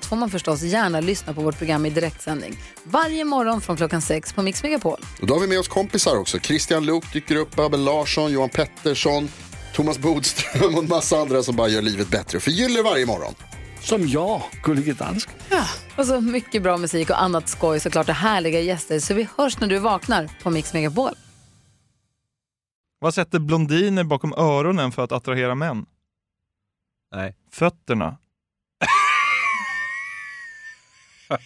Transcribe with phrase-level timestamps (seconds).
[0.00, 2.56] allt får man förstås gärna lyssna på vårt program i direktsändning.
[2.84, 5.00] Varje morgon från klockan sex på Mix Megapol.
[5.20, 6.38] Och då har vi med oss kompisar också.
[6.38, 9.28] Christian Luuk dyker upp, Abel Larsson, Johan Pettersson,
[9.74, 13.34] Thomas Bodström och en massa andra som bara gör livet bättre och förgyller varje morgon.
[13.80, 15.34] Som jag, Gullige Dansken.
[15.96, 19.00] Och så mycket bra musik och annat skoj såklart och härliga gäster.
[19.00, 21.12] Så vi hörs när du vaknar på Mix Megapol.
[23.00, 25.86] Vad sätter blondiner bakom öronen för att attrahera män?
[27.14, 27.36] Nej.
[27.52, 28.16] Fötterna.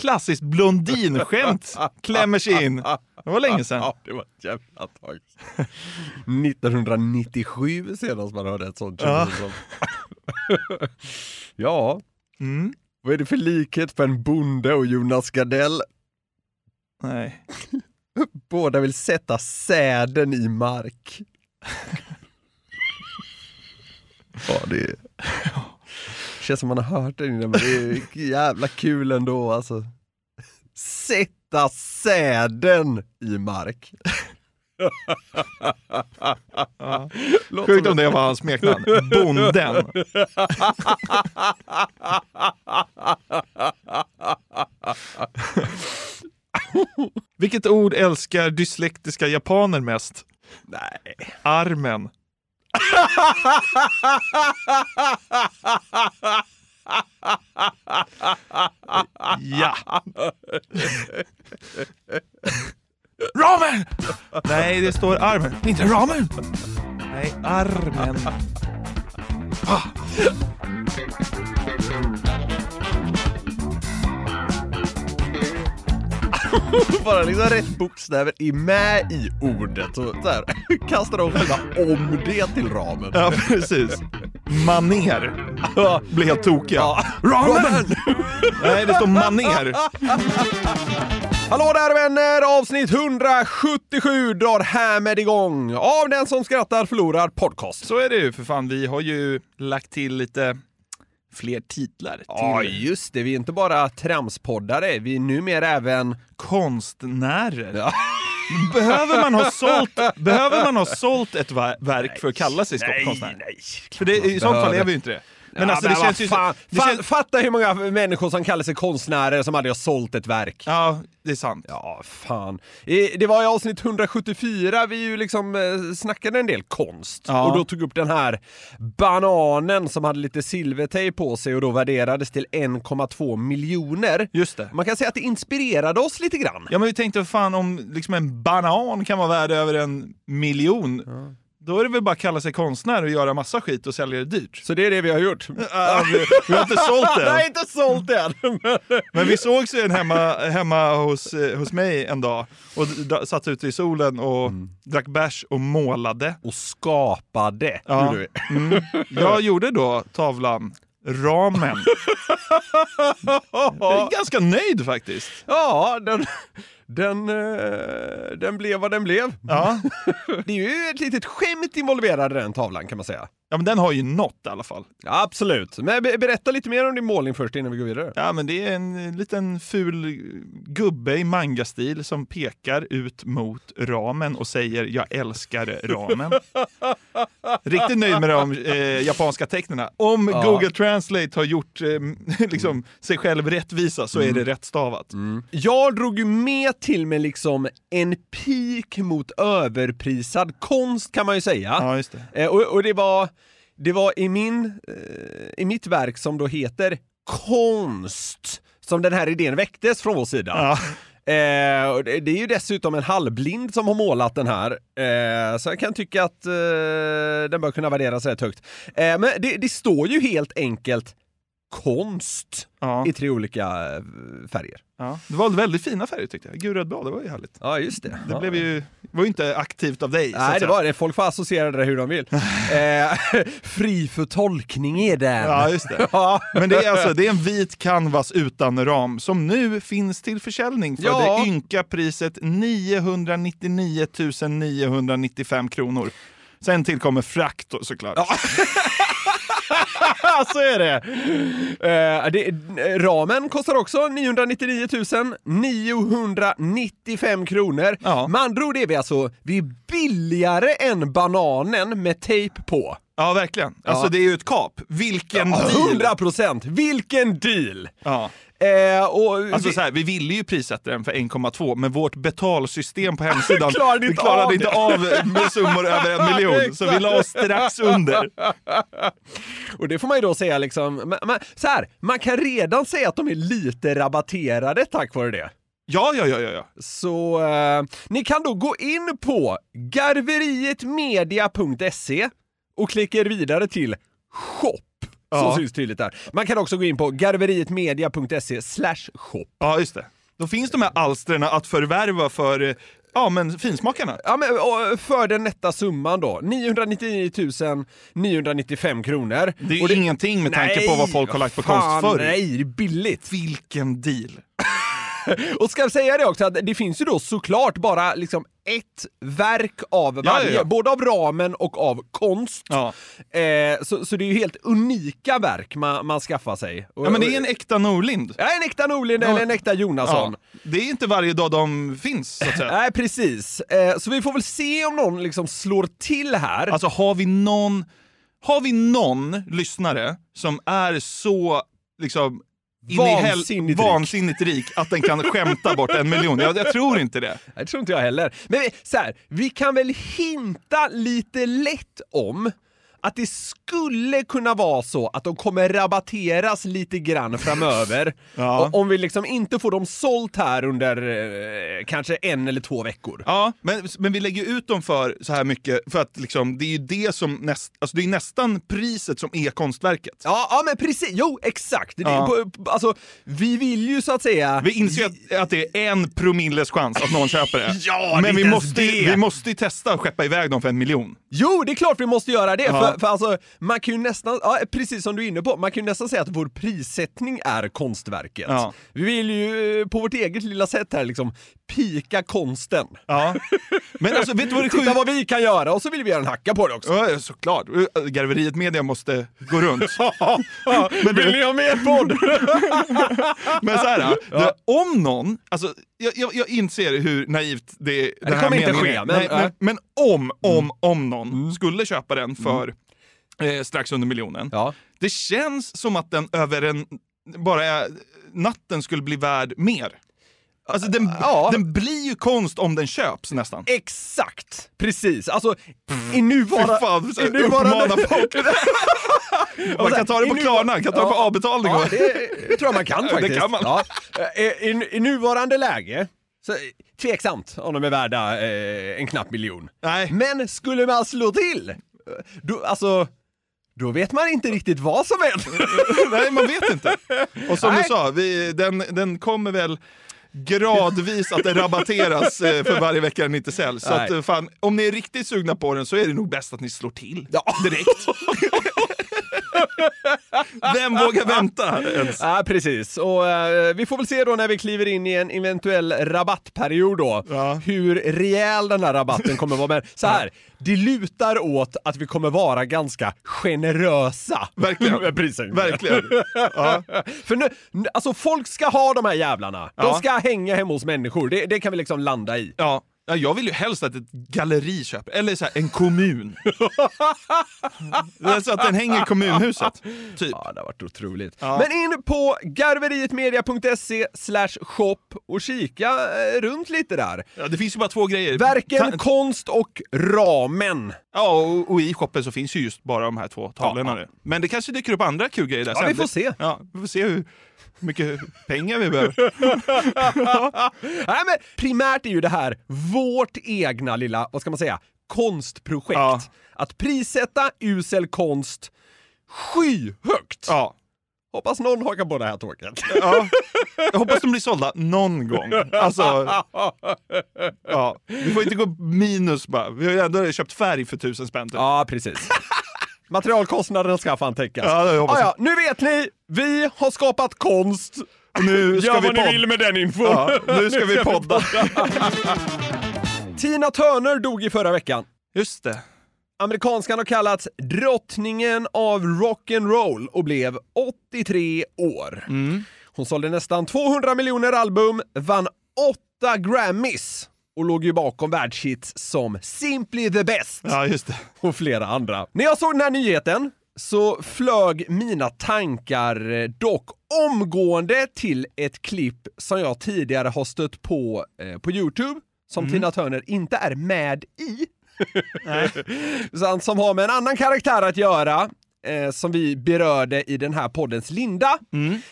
[0.00, 2.76] Klassiskt blondinskämt klämmer sig in.
[2.76, 2.98] Det
[3.30, 3.78] var länge sedan.
[3.78, 5.18] Ja, det var ett jävla tag
[5.56, 5.66] sedan.
[6.46, 9.00] 1997 senast man hörde ett sånt.
[9.02, 9.28] Ja.
[11.56, 12.00] ja,
[12.40, 12.72] Mm.
[13.02, 15.80] vad är det för likhet på en bonde och Jonas Gardell?
[17.02, 17.44] Nej.
[18.50, 21.20] Båda vill sätta säden i mark.
[24.48, 24.94] ja, det
[26.46, 29.84] känns som man har hört det innan, men det är jävla kul ändå alltså.
[30.74, 33.94] Sätta säden i mark.
[34.76, 34.90] Ja.
[37.66, 38.84] Sjukt om det var hans smeknamn.
[39.10, 39.86] Bonden.
[47.38, 50.24] Vilket ord älskar dyslektiska japaner mest?
[50.64, 51.30] Nej.
[51.42, 52.08] Armen.
[59.38, 59.76] Ja.
[63.38, 63.84] Ramen!
[64.44, 65.54] Nej, det står armen.
[65.66, 66.28] Inte ramen.
[66.98, 68.16] Nej, armen.
[77.04, 80.44] Bara liksom rätt bokstäver är med i ordet och så här,
[80.88, 81.54] kastar de själva
[81.92, 83.10] om det till ramen.
[83.14, 84.00] Ja, precis.
[84.66, 85.32] Maner.
[86.14, 86.82] Blir helt tokiga.
[87.22, 87.86] Ramen!
[88.62, 89.72] Nej, det står maner.
[91.50, 92.58] Hallå där vänner!
[92.58, 97.86] Avsnitt 177 drar härmed igång av Den som skrattar förlorar podcast.
[97.86, 98.68] Så är det ju för fan.
[98.68, 100.58] Vi har ju lagt till lite
[101.36, 102.22] fler titlar.
[102.28, 106.16] Ja till just det, vi är inte bara tramspoddare, vi är numera även...
[106.36, 107.74] konstnärer.
[107.76, 107.92] Ja.
[108.74, 112.78] Behöver man ha sålt, behöver man ha sålt ett ver- verk för att kalla sig
[112.80, 113.36] Nej, konstnär?
[113.38, 113.56] nej.
[113.92, 115.20] För det, i sånt fall är vi ju inte det.
[115.58, 116.28] Men Men alltså det känns ju...
[116.28, 120.14] fan, fa- känns, Fatta hur många människor som kallar sig konstnärer som aldrig har sålt
[120.14, 120.62] ett verk.
[120.66, 121.64] ja, det är sant.
[121.68, 122.58] Ja, fan.
[123.18, 127.24] Det var i avsnitt 174 vi ju liksom eh, snackade en del konst.
[127.28, 127.46] Ja.
[127.50, 128.40] Och då tog upp den här
[128.98, 134.28] bananen som hade lite silvertejp på sig och då värderades till 1,2 miljoner.
[134.32, 134.70] Just det.
[134.72, 136.66] Man kan säga att det inspirerade oss lite grann.
[136.70, 141.02] Ja men vi tänkte fan om liksom en banan kan vara värd över en miljon.
[141.66, 144.18] Då är det väl bara att kalla sig konstnär och göra massa skit och sälja
[144.18, 144.56] det dyrt.
[144.56, 145.48] Så det är det vi har gjort.
[145.70, 147.46] Ja, vi, vi har inte sålt det Nej, än.
[147.46, 148.34] inte sålt än.
[149.12, 152.86] Men vi sågs ju en hemma, hemma hos, eh, hos mig en dag och
[153.28, 154.50] satt ute i solen och
[154.84, 156.34] drack bärs och målade.
[156.42, 157.80] och skapade.
[157.86, 158.06] Ja.
[158.06, 158.56] gjorde vi.
[158.56, 158.82] Mm.
[159.10, 160.74] Jag gjorde då tavlan
[161.06, 161.76] Ramen.
[163.82, 165.30] Jag är ganska nöjd faktiskt.
[165.46, 166.26] Ja, den,
[166.86, 169.32] den, eh, den blev vad den blev.
[169.48, 169.80] Ja.
[170.46, 173.28] Det är ju ett litet skämt involverad i den tavlan kan man säga.
[173.50, 174.84] ja, men den har ju nått i alla fall.
[175.04, 175.78] Ja, absolut.
[175.78, 178.12] Men be- berätta lite mer om din målning först innan vi går vidare.
[178.16, 180.20] Ja, men det är en liten ful
[180.66, 186.32] gubbe i mangastil som pekar ut mot ramen och säger “Jag älskar ramen”.
[187.64, 189.88] Riktigt nöjd med de eh, japanska tecknen.
[189.96, 190.42] Om Ja.
[190.42, 195.06] Google Translate har gjort eh, liksom, sig själv rättvisa så är det rätt stavat.
[195.50, 201.40] Jag drog ju med till mig liksom en pik mot överprisad konst kan man ju
[201.40, 201.76] säga.
[201.80, 202.42] Ja, just det.
[202.42, 203.28] Eh, och, och det var,
[203.76, 209.28] det var i, min, eh, i mitt verk som då heter Konst som den här
[209.28, 210.52] idén väcktes från vår sida.
[210.56, 210.78] Ja.
[211.32, 215.78] Eh, det är ju dessutom en halvblind som har målat den här, eh, så jag
[215.78, 216.52] kan tycka att eh,
[217.50, 218.62] den bör kunna värderas rätt högt.
[218.86, 221.14] Eh, men det, det står ju helt enkelt
[221.82, 223.62] konst Ja, i tre olika
[223.96, 224.02] eh,
[224.52, 224.80] färger.
[224.98, 225.18] ja.
[225.28, 226.58] Du valde väldigt fina färger tyckte jag.
[226.58, 227.56] Gul, röd, blå, det var ju härligt.
[227.60, 228.08] Ja, just det.
[228.08, 228.40] Det ja.
[228.40, 230.32] blev ju, var ju inte aktivt av dig.
[230.32, 230.92] Nej, det var det.
[230.92, 232.26] Folk får associera det hur de vill.
[232.32, 235.42] eh, fri för tolkning är den.
[235.42, 236.06] Ja, just det.
[236.12, 236.40] Ja.
[236.54, 240.40] Men det är alltså det är en vit canvas utan ram som nu finns till
[240.40, 241.38] försäljning för Ja.
[241.44, 244.06] det ynka priset 999
[244.48, 246.10] 995 kronor.
[246.66, 248.16] Sen tillkommer frakt såklart.
[250.52, 250.94] så är det.
[251.80, 252.50] Eh, det.
[252.98, 254.88] Ramen kostar också 999
[255.44, 257.96] 995 kronor.
[258.00, 258.28] Ja.
[258.28, 262.96] Med andra ord är vi alltså vi är billigare än bananen med tejp på.
[263.16, 263.74] Ja, verkligen.
[263.84, 264.80] Alltså det är ju ett kap.
[264.88, 265.90] Vilken deal!
[265.90, 266.64] 100 procent!
[266.64, 267.88] Vilken deal!
[268.04, 268.30] Ja.
[268.60, 272.16] Eh, och Alltså vi- så här, vi ville ju prissätta den för 1,2 men vårt
[272.16, 276.74] betalsystem på hemsidan Klarade inte klarade av inte av med summor över en miljon.
[276.74, 278.30] Så vi la oss strax under.
[279.78, 282.86] Och det får man ju då säga liksom, men, men, så här, man kan redan
[282.86, 285.50] säga att de är lite rabatterade tack vare det.
[285.86, 286.50] Ja, ja, ja, ja.
[286.50, 286.66] ja.
[286.80, 289.58] Så eh, ni kan då gå in på
[289.92, 292.28] garverietmedia.se
[292.76, 293.94] och klicka er vidare till
[294.32, 294.78] shop.
[295.40, 295.56] Som Ja.
[295.56, 296.14] syns tydligt där.
[296.32, 299.46] Man kan också gå in på garverietmedia.se slash shop.
[299.60, 300.06] Ja, just det.
[300.38, 302.74] Då finns de här alstren att förvärva för eh,
[303.14, 304.18] ja, men finsmakarna.
[304.24, 307.30] Ja, men, och för den nätta summan då, 999
[308.12, 309.52] 995 kronor.
[309.58, 312.16] Det är ju Och ingenting med tanke på vad folk har lagt på konst förr.
[312.18, 313.32] Nej, det är billigt.
[313.32, 314.40] Vilken deal!
[315.60, 319.06] Och ska jag säga det också, att det finns ju då såklart bara liksom ett
[319.20, 320.64] verk av varje, ja, ja.
[320.64, 322.66] både av ramen och av konst.
[322.68, 322.92] Ja.
[323.40, 326.88] Eh, så, så det är ju helt unika verk man, man skaffar sig.
[326.96, 328.34] Ja, men det är en äkta Norlind.
[328.38, 330.36] Ja, en äkta Norlind eller en äkta Jonasson.
[330.62, 332.70] Det är inte varje dag de finns, så att säga.
[332.78, 333.60] Nej, precis.
[333.60, 336.66] Eh, så vi får väl se om någon liksom slår till här.
[336.66, 337.84] Alltså har vi någon,
[338.44, 341.62] har vi någon lyssnare som är så
[341.98, 342.42] liksom
[342.88, 343.86] in i hel- Vansinnigt rik.
[343.86, 346.38] vansinnigt rik att den kan skämta bort en miljon?
[346.38, 347.38] Jag, jag tror inte det.
[347.56, 348.34] Det tror inte jag heller.
[348.48, 352.50] Men så här, vi kan väl hinta lite lätt om
[353.00, 358.14] att det skulle kunna vara så att de kommer rabatteras lite grann framöver.
[358.34, 358.60] Ja.
[358.66, 360.96] Och Om vi liksom inte får dem sålt här under
[361.78, 363.22] eh, kanske en eller två veckor.
[363.26, 366.64] Ja, men, men vi lägger ut dem för så här mycket för att liksom, det
[366.64, 370.14] är ju det som näst, alltså det är nästan priset som är konstverket.
[370.24, 371.10] Ja, ja men precis.
[371.12, 371.96] Jo, exakt.
[371.96, 372.26] Det, Ja.
[372.26, 372.94] på, på, alltså,
[373.24, 374.60] vi vill ju så att säga...
[374.64, 375.06] Vi inser ju
[375.36, 377.74] att, att det är en promilles chans att någon köper det.
[377.80, 379.10] Ja, det men vi inte ens måste, det.
[379.10, 381.14] vi måste ju testa att skeppa iväg dem för en miljon.
[381.30, 382.62] Jo, det är klart vi måste göra det!
[382.64, 382.80] Ja.
[382.92, 385.70] För, för alltså, man kan ju nästan, ja, precis som du är inne på, man
[385.72, 388.46] kan ju nästan säga att vår prissättning är konstverket.
[388.48, 388.72] Ja.
[388.92, 391.34] Vi vill ju eh, på vårt eget lilla sätt här liksom
[391.74, 392.86] pika konsten.
[393.06, 393.34] Ja.
[394.00, 396.10] Men alltså, vet du vad det Titta vad vi kan göra och så vill vi
[396.10, 396.92] göra en hacka på det också.
[396.92, 397.66] Ja, såklart.
[398.06, 399.82] Garveriet Media måste gå runt.
[401.04, 402.12] Men vill ni ha mer podd?
[403.62, 408.32] Men så här, det, om någon, alltså, jag, jag, jag inser hur naivt det, den
[408.32, 409.04] här kommer inte meningen ske, är.
[409.04, 409.38] men- Nej, ja.
[409.38, 409.78] men, men
[410.14, 412.74] om, om, om någon skulle köpa den för
[413.42, 414.48] eh, strax under miljonen.
[414.52, 414.74] Ja.
[415.00, 416.86] Det känns som att den över en,
[417.36, 417.88] bara är,
[418.32, 419.92] natten skulle bli värd mer.
[420.68, 421.48] Alltså den, Ja.
[421.52, 423.64] den blir ju konst om den köps nästan.
[423.66, 424.70] Exakt!
[424.78, 425.74] Precis, alltså i
[426.12, 426.78] Fy nuvarande...
[426.80, 428.34] fan, så i nuvarande- uppmana folk.
[429.78, 431.24] Man kan ta det I på nuva- Klarna, kan ta det på Ja.
[431.24, 431.72] avbetalning.
[431.72, 431.96] Ja, det,
[432.48, 433.40] det tror jag man kan Det faktiskt.
[433.40, 433.60] kan man.
[433.64, 433.84] Ja.
[434.36, 436.08] Eh, I, I nuvarande läge,
[436.46, 436.58] så, eh,
[437.02, 439.68] tveksamt om de är värda eh, en knapp miljon.
[439.82, 440.12] Nej.
[440.12, 441.74] Men skulle man slå till, eh,
[442.42, 443.08] då, alltså,
[443.80, 446.10] då vet man inte riktigt vad som händer.
[446.10, 446.96] Nej, man vet inte.
[447.50, 447.82] Och som Nej.
[447.82, 449.78] du sa, vi, den, den kommer väl
[450.32, 453.82] gradvis att rabatteras eh, för varje vecka den inte säljs.
[453.82, 456.28] Så att, eh, fan, om ni är riktigt sugna på den så är det nog
[456.28, 457.42] bäst att ni slår till Ja.
[457.64, 457.86] direkt.
[460.74, 462.20] Vem vågar vänta ens?
[462.20, 462.96] Ja, precis.
[462.96, 466.98] Och eh, vi får väl se då när vi kliver in i en eventuell rabattperiod
[466.98, 467.54] då, Ja.
[467.54, 469.66] hur rejäl den här rabatten kommer vara.
[469.68, 475.00] Men så här, det lutar åt att vi kommer vara ganska generösa Verkligen.
[475.02, 475.70] med prissänkningen.
[475.70, 476.02] Verkligen.
[476.34, 476.82] Ja.
[477.24, 479.60] För nu, nu- alltså folk ska ha de här jävlarna.
[479.76, 479.94] De Ja.
[479.94, 481.28] ska hänga hemma hos människor.
[481.28, 482.54] Det, det kan vi liksom landa i.
[482.56, 482.82] Ja.
[483.08, 486.36] Ja, jag vill ju helst att ett galleri köper, eller så här, en kommun.
[488.44, 489.82] Så att den hänger i kommunhuset.
[490.16, 490.30] Typ.
[490.32, 491.36] Ja, det har varit otroligt.
[491.38, 491.58] Ja.
[491.58, 494.96] Men in på garverietmedia.se slash shop
[495.28, 497.24] och kika eh, runt lite där.
[497.34, 498.38] Ja, det finns ju bara två grejer.
[498.38, 500.92] Verken, Ta- konst och ramen.
[501.14, 503.96] Ja, och, och i shoppen så finns ju just bara de här två tavlorna Ja.
[503.96, 504.06] nu.
[504.22, 505.88] Men det kanske dyker upp andra kul grejer där Ja, sen.
[505.88, 506.32] vi får se.
[506.38, 507.24] Ja, vi får se hur
[507.78, 509.14] mycket pengar vi behöver.
[511.06, 515.98] Nej, men primärt är ju det här vårt egna lilla, vad ska man säga, konstprojekt.
[516.00, 516.20] Ja.
[516.54, 518.72] Att prissätta usel konst
[519.28, 520.46] skyhögt.
[520.48, 520.74] Ja.
[521.32, 522.80] Hoppas någon hakar på det här tåget.
[522.94, 523.28] Ja.
[523.92, 525.52] Jag hoppas de blir sålda någon gång.
[525.72, 526.02] Alltså,
[527.68, 527.96] ja.
[528.06, 529.70] Vi får inte gå minus bara.
[529.70, 531.48] Vi har ju ändå köpt färg för tusen spänn.
[531.48, 531.54] Typ.
[531.54, 532.28] Ja, precis.
[533.08, 534.64] Materialkostnaderna ska fan täckas.
[534.64, 537.94] Ja, ah, ja, nu vet ni, vi har skapat konst.
[538.40, 540.06] Nu ska Gör vi vad ni vill med den infon.
[540.06, 541.40] Ja, nu ska vi podda.
[543.38, 545.04] Tina Turner dog i förra veckan.
[545.34, 545.78] Just det.
[546.38, 550.58] Amerikanskan har kallats drottningen av rock'n'roll och blev
[551.12, 552.24] 83 år.
[552.28, 552.64] Mm.
[552.96, 555.48] Hon sålde nästan 200 miljoner album, vann
[555.90, 561.16] åtta Grammys och låg ju bakom världshits som Simply the Best Ja, just det.
[561.40, 562.26] och flera andra.
[562.32, 566.90] När jag såg den här nyheten så flög mina tankar eh, dock
[567.30, 572.20] omgående till ett klipp som jag tidigare har stött på eh, på Youtube,
[572.50, 574.66] som Tina Turner inte är med i.
[576.38, 578.50] Så som har med en annan karaktär att göra,
[578.86, 581.58] eh, som vi berörde i den här poddens linda.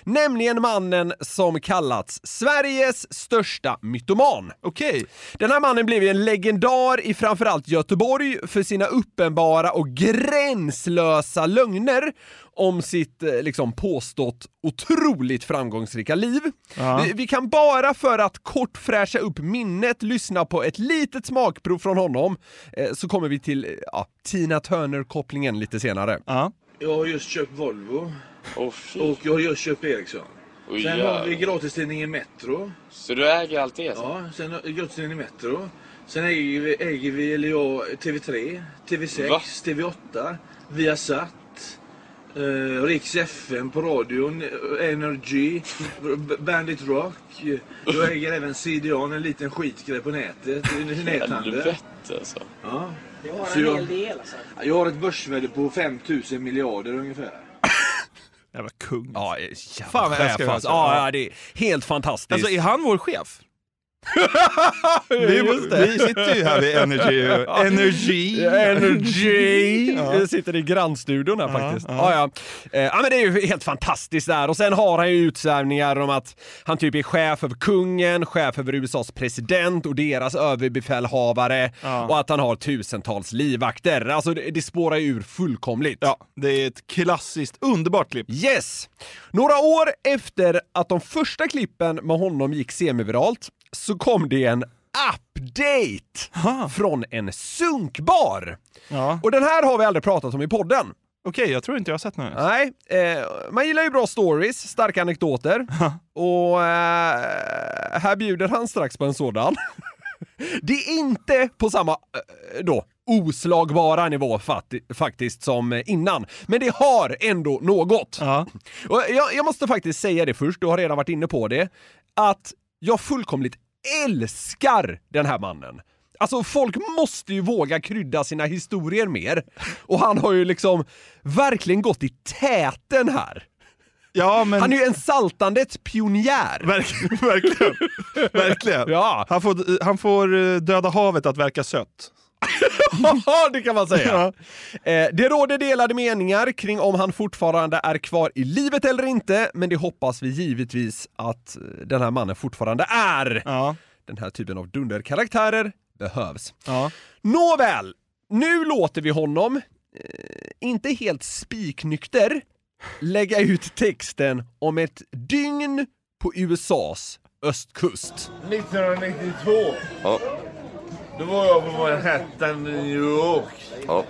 [0.05, 4.53] Nämligen mannen som kallats Sveriges största mytoman.
[4.63, 5.07] Okej.
[5.39, 11.47] Den här mannen blev ju en legendar i framförallt Göteborg för sina uppenbara och gränslösa
[11.47, 12.13] lögner
[12.57, 16.41] om sitt eh, liksom påstått otroligt framgångsrika liv.
[16.77, 17.03] Ja.
[17.05, 21.79] Vi, vi kan bara för att kort fräscha upp minnet lyssna på ett litet smakprov
[21.79, 22.37] från honom,
[22.73, 26.21] eh, så kommer vi till eh, ja, Tina Turner-kopplingen lite senare.
[26.27, 26.53] Ja.
[26.85, 28.13] Jag har just köpt Volvo
[28.73, 29.01] fy.
[29.01, 30.21] och jag har just köpt Ericsson.
[30.69, 31.47] Oj, Sen har vi jävlar.
[31.47, 32.73] gratistidningen Metro.
[32.91, 33.89] Så du äger allt det?
[33.89, 34.05] alltså?
[34.05, 35.69] Ja, sen gratistidningen Metro.
[36.07, 39.43] Sen äger vi, äger vi eller jag, TV3, TV6, Va?
[39.65, 40.37] TV8,
[40.69, 41.79] Viasat.
[42.37, 45.61] Uh, Riks FM på radion, eh, Energy,
[46.39, 47.15] Bandit Rock.
[47.87, 50.65] Jag äger även CDON, en liten skitgrej på nätet,
[51.05, 51.55] näthandel.
[51.55, 51.79] Helvete
[52.19, 52.39] alltså.
[52.63, 52.91] Ja.
[53.53, 53.87] Så jag,
[54.63, 57.31] jag har ett börsvärde på 5000 miljarder ungefär.
[58.55, 59.11] Jävla kung.
[59.15, 59.57] Ja, jävla
[59.91, 60.53] Fan, vad jag älskar chef, det.
[60.53, 60.69] alltså.
[60.69, 62.33] Ja, ja, det är helt fantastiskt.
[62.33, 63.41] Alltså, är han vår chef?
[65.09, 65.87] Det.
[65.87, 67.21] Vi sitter ju här vid Energy.
[67.67, 68.45] Energy.
[68.45, 69.95] Energy!
[69.97, 70.15] Ja.
[70.15, 71.87] Jag sitter i grannstudion här Ja, faktiskt.
[71.89, 72.13] ja.
[72.13, 72.31] Ja,
[72.73, 72.79] ja.
[72.81, 74.49] Eh, men det är ju helt fantastiskt där.
[74.49, 78.59] Och sen har han ju utsvävningar om att han typ är chef över kungen, chef
[78.59, 81.73] över USAs president och deras överbefälhavare
[82.09, 84.07] och att han har tusentals livvakter.
[84.09, 85.99] Alltså det, det spårar ju ur fullkomligt.
[86.01, 88.31] Ja, det är ett klassiskt, underbart klipp.
[88.31, 88.89] Yes!
[89.31, 94.65] Några år efter att de första klippen med honom gick semiviralt så kom det en
[95.11, 96.69] update Ha.
[96.69, 98.59] från en sunkbar.
[98.89, 99.21] Ja.
[99.23, 100.87] Och den här har vi aldrig pratat om i podden.
[101.29, 102.33] Okej, jag tror inte jag har sett någon.
[102.37, 105.67] Nej, eh, man gillar ju bra stories, starka anekdoter.
[106.15, 109.57] Och eh, här bjuder han strax på en sådan.
[110.63, 114.41] Det är inte på samma, eh, då, oslagbara nivå
[114.95, 116.27] faktiskt som innan.
[116.47, 118.19] Men det har ändå något.
[118.21, 118.47] Ja.
[118.89, 121.69] Och jag, jag måste faktiskt säga det först, du har redan varit inne på det,
[122.17, 123.55] att jag fullkomligt
[124.05, 125.81] älskar den här mannen.
[126.19, 129.43] Alltså folk måste ju våga krydda sina historier mer.
[129.83, 130.85] Och han har ju liksom
[131.23, 133.45] verkligen gått i täten här.
[134.13, 134.61] Ja, men...
[134.61, 136.63] Han är ju en saltandets pionjär.
[136.67, 137.17] Verkligen.
[137.17, 137.75] Verkligen.
[138.33, 138.89] verkligen.
[138.89, 142.11] Ja, Han, får, han får eh, döda havet att verka sött.
[143.53, 144.33] det kan man säga.
[144.83, 149.51] Eh, det råder delade meningar kring om han fortfarande är kvar i livet eller inte,
[149.55, 153.43] men det hoppas vi givetvis att eh, den här mannen fortfarande är.
[153.45, 153.77] Ja.
[154.05, 156.55] Den här typen av dunderkaraktärer behövs.
[156.67, 156.91] Ja.
[157.23, 157.95] Nåväl,
[158.31, 162.43] nu låter vi honom, eh, inte helt spiknykter,
[163.01, 165.87] lägga ut texten om ett dygn
[166.23, 168.31] på USAs östkust.
[168.51, 169.75] 1992.
[170.03, 170.21] Ja.
[171.19, 173.73] Då var jag på Manhattan, New York.
[173.87, 174.05] Ja.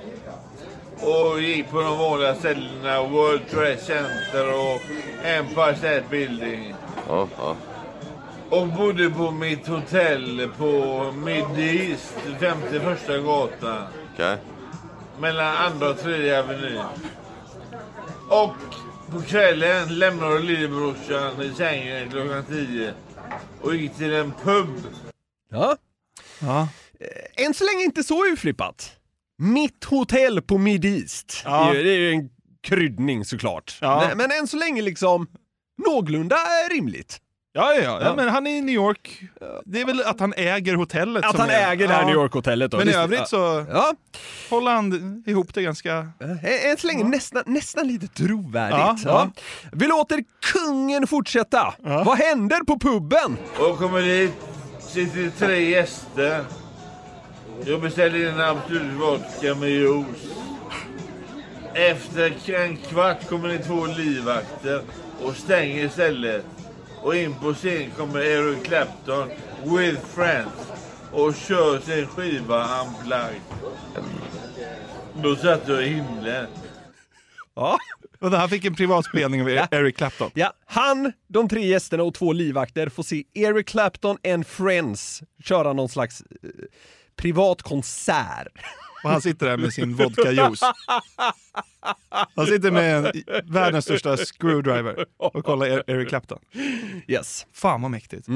[1.01, 3.03] Och gick på de vanliga ställena.
[3.03, 4.81] World Trade Center och
[5.25, 6.75] Empire State Building.
[7.09, 7.57] Ja, ja.
[8.51, 13.83] Och bodde på mitt hotell på Mid East, 51 gatan.
[14.15, 14.37] Okej.
[15.19, 16.81] Mellan andra och tredje avenyn.
[18.29, 18.55] Och
[19.13, 22.93] på kvällen lämnade lillebrorsan i sängen klockan 10
[23.63, 24.69] och gick till en pub.
[25.49, 25.77] Ja.
[26.41, 26.69] Ja.
[27.37, 28.93] Än så länge inte så urflippat.
[29.39, 31.43] Mitt hotell på Mid East.
[31.45, 31.71] Ja.
[31.73, 32.29] Det, är, ju- en
[32.63, 33.79] kryddning såklart.
[33.81, 34.05] Ja.
[34.09, 35.27] Men, men än så länge liksom
[35.87, 36.37] någorlunda
[36.71, 37.21] rimligt.
[37.57, 38.15] Ja, ja, ja, Ja.
[38.17, 39.21] men han är i New York.
[39.65, 41.25] Det är väl att han äger hotellet.
[41.25, 42.07] Att som han är, äger det här Ja.
[42.07, 42.77] New York-hotellet då.
[42.77, 43.95] Men i övrigt så Ja,
[44.51, 46.09] håller han ihop det ganska...
[46.43, 48.79] Ä- än så länge nästan, nästan lite trovärdigt.
[48.79, 49.43] Ja, Ja, ja.
[49.73, 51.75] Vi låter kungen fortsätta.
[51.85, 52.03] Ja.
[52.05, 53.37] Vad händer på puben?
[53.59, 54.33] Och kommer dit,
[54.81, 56.45] sitter tre gäster.
[57.67, 60.31] Jag beställer in en Absolut vodka med juice.
[61.75, 64.83] Efter en kvart kommer det två livvakter
[65.23, 66.45] och stänger istället.
[67.03, 69.29] Och in på scen kommer Eric Clapton
[69.65, 70.73] with friends
[71.13, 73.41] och kör sin skiva Unplugged.
[75.23, 76.47] Då satt jag i himlen.
[77.55, 77.79] Ja.
[78.21, 79.69] Och han fick en privat spelning av Ja.
[79.71, 80.31] Eric Clapton.
[80.35, 85.73] Ja, han, de tre gästerna och två livvakter får se Eric Clapton and Friends köra
[85.73, 86.49] någon slags eh,
[87.17, 88.49] privat konsert.
[89.05, 90.73] Och han sitter där med sin vodka-juice.
[92.37, 93.13] Han sitter med en,
[93.45, 96.39] världens största screwdriver och kollar Er- Eric Clapton.
[97.09, 97.47] Yes.
[97.55, 98.27] Fan vad mäktigt.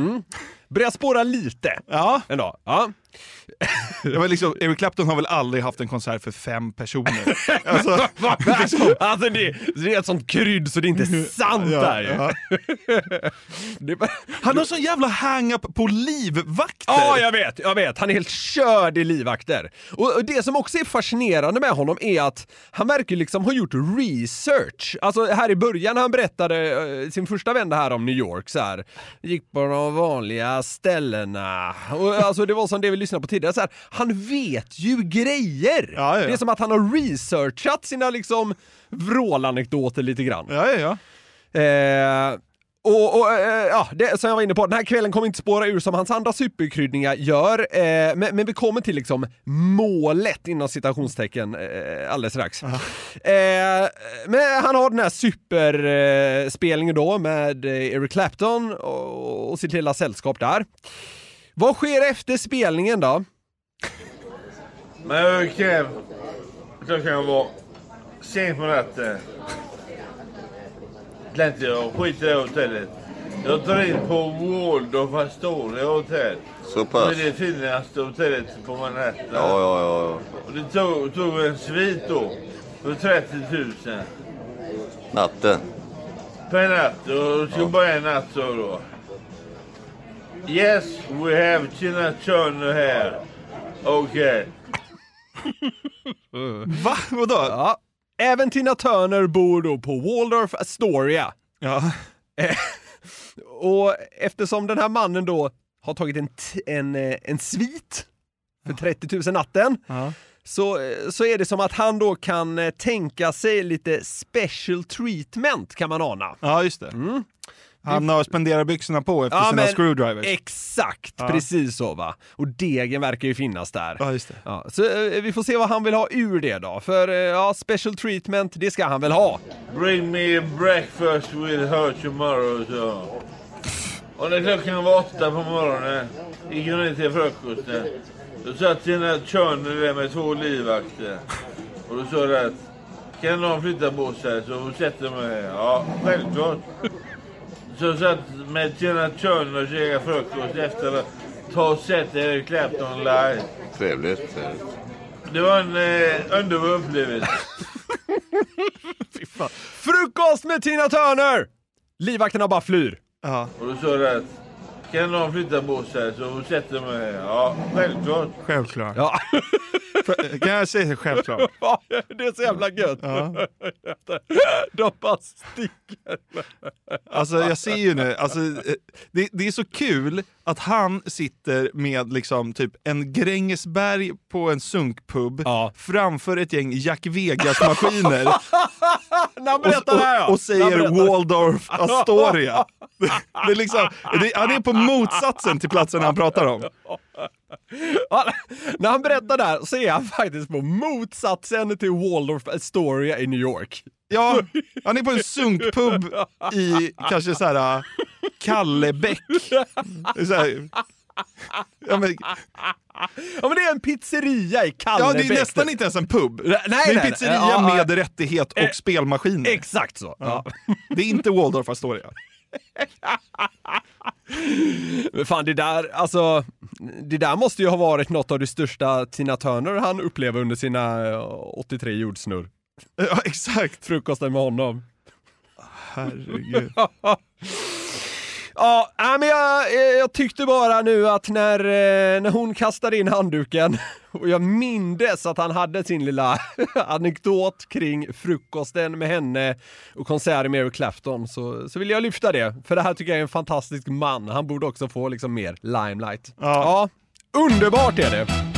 [0.68, 2.56] Börjar spåra lite Ja, ändå.
[2.64, 2.92] Ja.
[4.02, 7.36] det var liksom, Eric Clapton har väl aldrig haft en konsert för fem personer.
[7.64, 8.08] Alltså,
[8.60, 12.02] liksom, Alltså det, det är ett sånt krydd så det är inte sant ja, där
[12.02, 12.32] ja.
[13.96, 14.10] Bara-
[14.42, 16.84] Han har sån jävla hang-up på livvakter.
[16.86, 17.98] Ja, jag vet, jag vet.
[17.98, 19.70] Han är helt körd i livvakter.
[19.92, 23.44] Och och det som också är fascinerande med honom är att han verkar ju liksom
[23.44, 24.96] ha gjort research.
[25.02, 28.48] Alltså här i början när han berättade eh, sin första vända här om New York
[28.48, 28.84] så här.
[29.22, 31.74] Gick på de vanliga ställena.
[31.92, 33.52] Och, alltså det var som det vi lyssnade på tidigare.
[33.52, 35.92] Så här, han vet ju grejer!
[35.96, 36.26] Ja, ja.
[36.26, 38.54] Det är som att han har researchat sina liksom
[38.90, 40.46] vrålanekdoter lite grann.
[40.48, 40.78] Ja, ja,
[41.52, 41.60] ja.
[41.60, 42.38] Eh,
[42.88, 45.38] och, och eh, ja, det som jag var inne på, den här kvällen kommer inte
[45.38, 49.26] spåra ur som hans andra superkryddningar gör, eh, men, men vi kommer till liksom
[49.76, 52.62] målet inom citationstecken eh, alldeles strax.
[52.62, 52.70] Eh,
[54.26, 59.58] men han har den här superspelningen eh, spelningen då med eh, Eric Clapton och, och
[59.58, 60.64] sitt lilla sällskap där.
[61.54, 63.24] Vad sker efter spelningen då?
[65.04, 65.84] Men okej,
[66.86, 67.46] klockan var
[68.20, 69.18] sent på natten.
[71.36, 72.88] Tänkte jag, skit i det hotellet.
[73.44, 76.36] Jag tar in på Waldorf Astoria hotell.
[76.64, 77.12] Så Det pass?
[77.12, 79.24] är det finaste hotellet på Manhattan.
[79.32, 80.18] Ja, ja, ja.
[80.46, 82.32] Och det tog, tog en svit då.
[82.82, 83.72] För 30 000
[85.12, 85.60] Natten.
[86.50, 87.08] per natt.
[87.08, 88.80] Och det skulle bara en natt så då.
[90.48, 93.14] Yes, we have Tina Turner here.
[93.84, 94.46] Okej.
[96.84, 96.96] Va?
[97.10, 97.34] Vadå?
[97.34, 97.76] Ja.
[98.18, 101.32] Även Tina Turner bor då på Waldorf Astoria.
[101.58, 101.92] Ja.
[103.60, 105.50] Och eftersom den här mannen då
[105.82, 106.28] har tagit en,
[106.66, 108.06] en, eh, en svit
[108.66, 110.12] för 30 000 natten Ja.
[110.44, 114.84] så, eh, så är det som att han då kan eh, tänka sig lite special
[114.84, 116.36] treatment kan man ana.
[116.40, 116.90] ja, just det.
[117.84, 120.26] Han har spenderarbyxorna på efter Ja, sina men- screwdrivers.
[120.26, 121.28] Exakt, Ja.
[121.28, 122.14] precis så va.
[122.32, 123.96] Och degen verkar ju finnas där.
[123.98, 124.34] Ja, just det.
[124.44, 126.80] Ja, så eh, vi får se vad han vill ha ur det då.
[126.80, 129.38] För eh, ja, special treatment, det ska han väl ha.
[129.78, 133.02] Bring me breakfast with her tomorrow, så.
[134.16, 136.06] Och när klockan var åtta på morgonen
[136.50, 137.86] gick hon ner till frukosten.
[138.44, 141.18] Då satt Tina Turner där med två livvakter.
[141.88, 142.52] Och då sa det att
[143.22, 145.48] kan någon flytta på sig så sätter mig här.
[145.54, 146.58] Ja, självklart.
[147.78, 151.06] Så satt med Tina Turner och käkade frukost efter att
[151.54, 153.42] ta och sett Eric Clapton live.
[153.78, 154.36] Trevligt.
[155.32, 157.28] Det var en eh, underbar upplevelse.
[159.74, 161.46] Frukost med Tina Turner!
[161.98, 162.98] Livvakterna bara flyr.
[163.22, 164.24] Ja, Och då sa det att
[164.92, 167.20] kan någon flytta på sig så sätter mig här.
[167.24, 168.28] Ja, självklart.
[168.44, 168.96] självklart.
[168.96, 169.18] Ja,
[170.40, 171.50] Kan jag säga självklart?
[172.18, 172.98] det är så jävla gött.
[173.02, 173.34] Ja.
[174.72, 176.18] De bara sticker.
[177.10, 178.74] Alltså jag ser ju nu, alltså, eh,
[179.10, 184.60] det, det är så kul att han sitter med liksom typ en Grängesberg på en
[184.60, 185.72] sunkpub Ja.
[185.76, 188.24] framför ett gäng Jack Vegas-maskiner
[189.34, 189.54] ja.
[189.54, 191.06] och, och han säger.
[191.08, 192.64] Waldorf Astoria.
[193.46, 193.88] Det är liksom,
[194.20, 196.62] det, han är på motsatsen till platsen han pratar om.
[198.10, 198.32] Ja,
[198.78, 203.26] när han berättar det här så är han faktiskt på motsatsen till Waldorf Astoria i
[203.26, 203.84] New York.
[204.08, 204.40] Ja,
[204.84, 206.04] han är på en sunkpub
[206.52, 207.86] i kanske så här
[208.38, 209.20] Kallebäck.
[210.14, 210.68] Det är Så här,
[211.88, 212.16] ja, men,
[213.42, 215.28] Ja men det är en pizzeria i ja, Kallebäck.
[215.28, 216.40] det är nästan inte ens en pub.
[216.44, 217.50] Nej, det är en nej, pizzeria nej.
[217.50, 217.84] Ja, ja.
[217.86, 219.50] med rättighet och Eh, spelmaskiner.
[219.50, 220.16] Exakt så.
[220.18, 220.44] Ja.
[220.96, 222.10] Det är inte Waldorf Astoria.
[225.12, 226.44] Men fan det där, alltså,
[227.02, 230.56] det där måste ju ha varit något av det största Tina Turner han upplever under
[230.56, 231.20] sina eh,
[231.58, 232.48] 83 jordsnurr.
[232.96, 233.86] Ja, exakt.
[233.86, 234.82] Frukosten med honom.
[235.94, 236.72] Herregud.
[238.58, 243.08] Ja, men jag, eh, jag tyckte bara nu att när, eh, när hon kastade in
[243.08, 243.78] handduken
[244.10, 246.38] och jag mindes att han hade sin lilla
[246.74, 249.56] anekdot kring frukosten med henne
[249.94, 252.54] och konserten med Eric Clapton så, så vill jag lyfta det.
[252.64, 254.28] För det här tycker jag är en fantastisk man.
[254.28, 256.34] Han borde också få liksom mer limelight.
[256.40, 256.88] Ja.
[257.34, 258.57] ja underbart är det!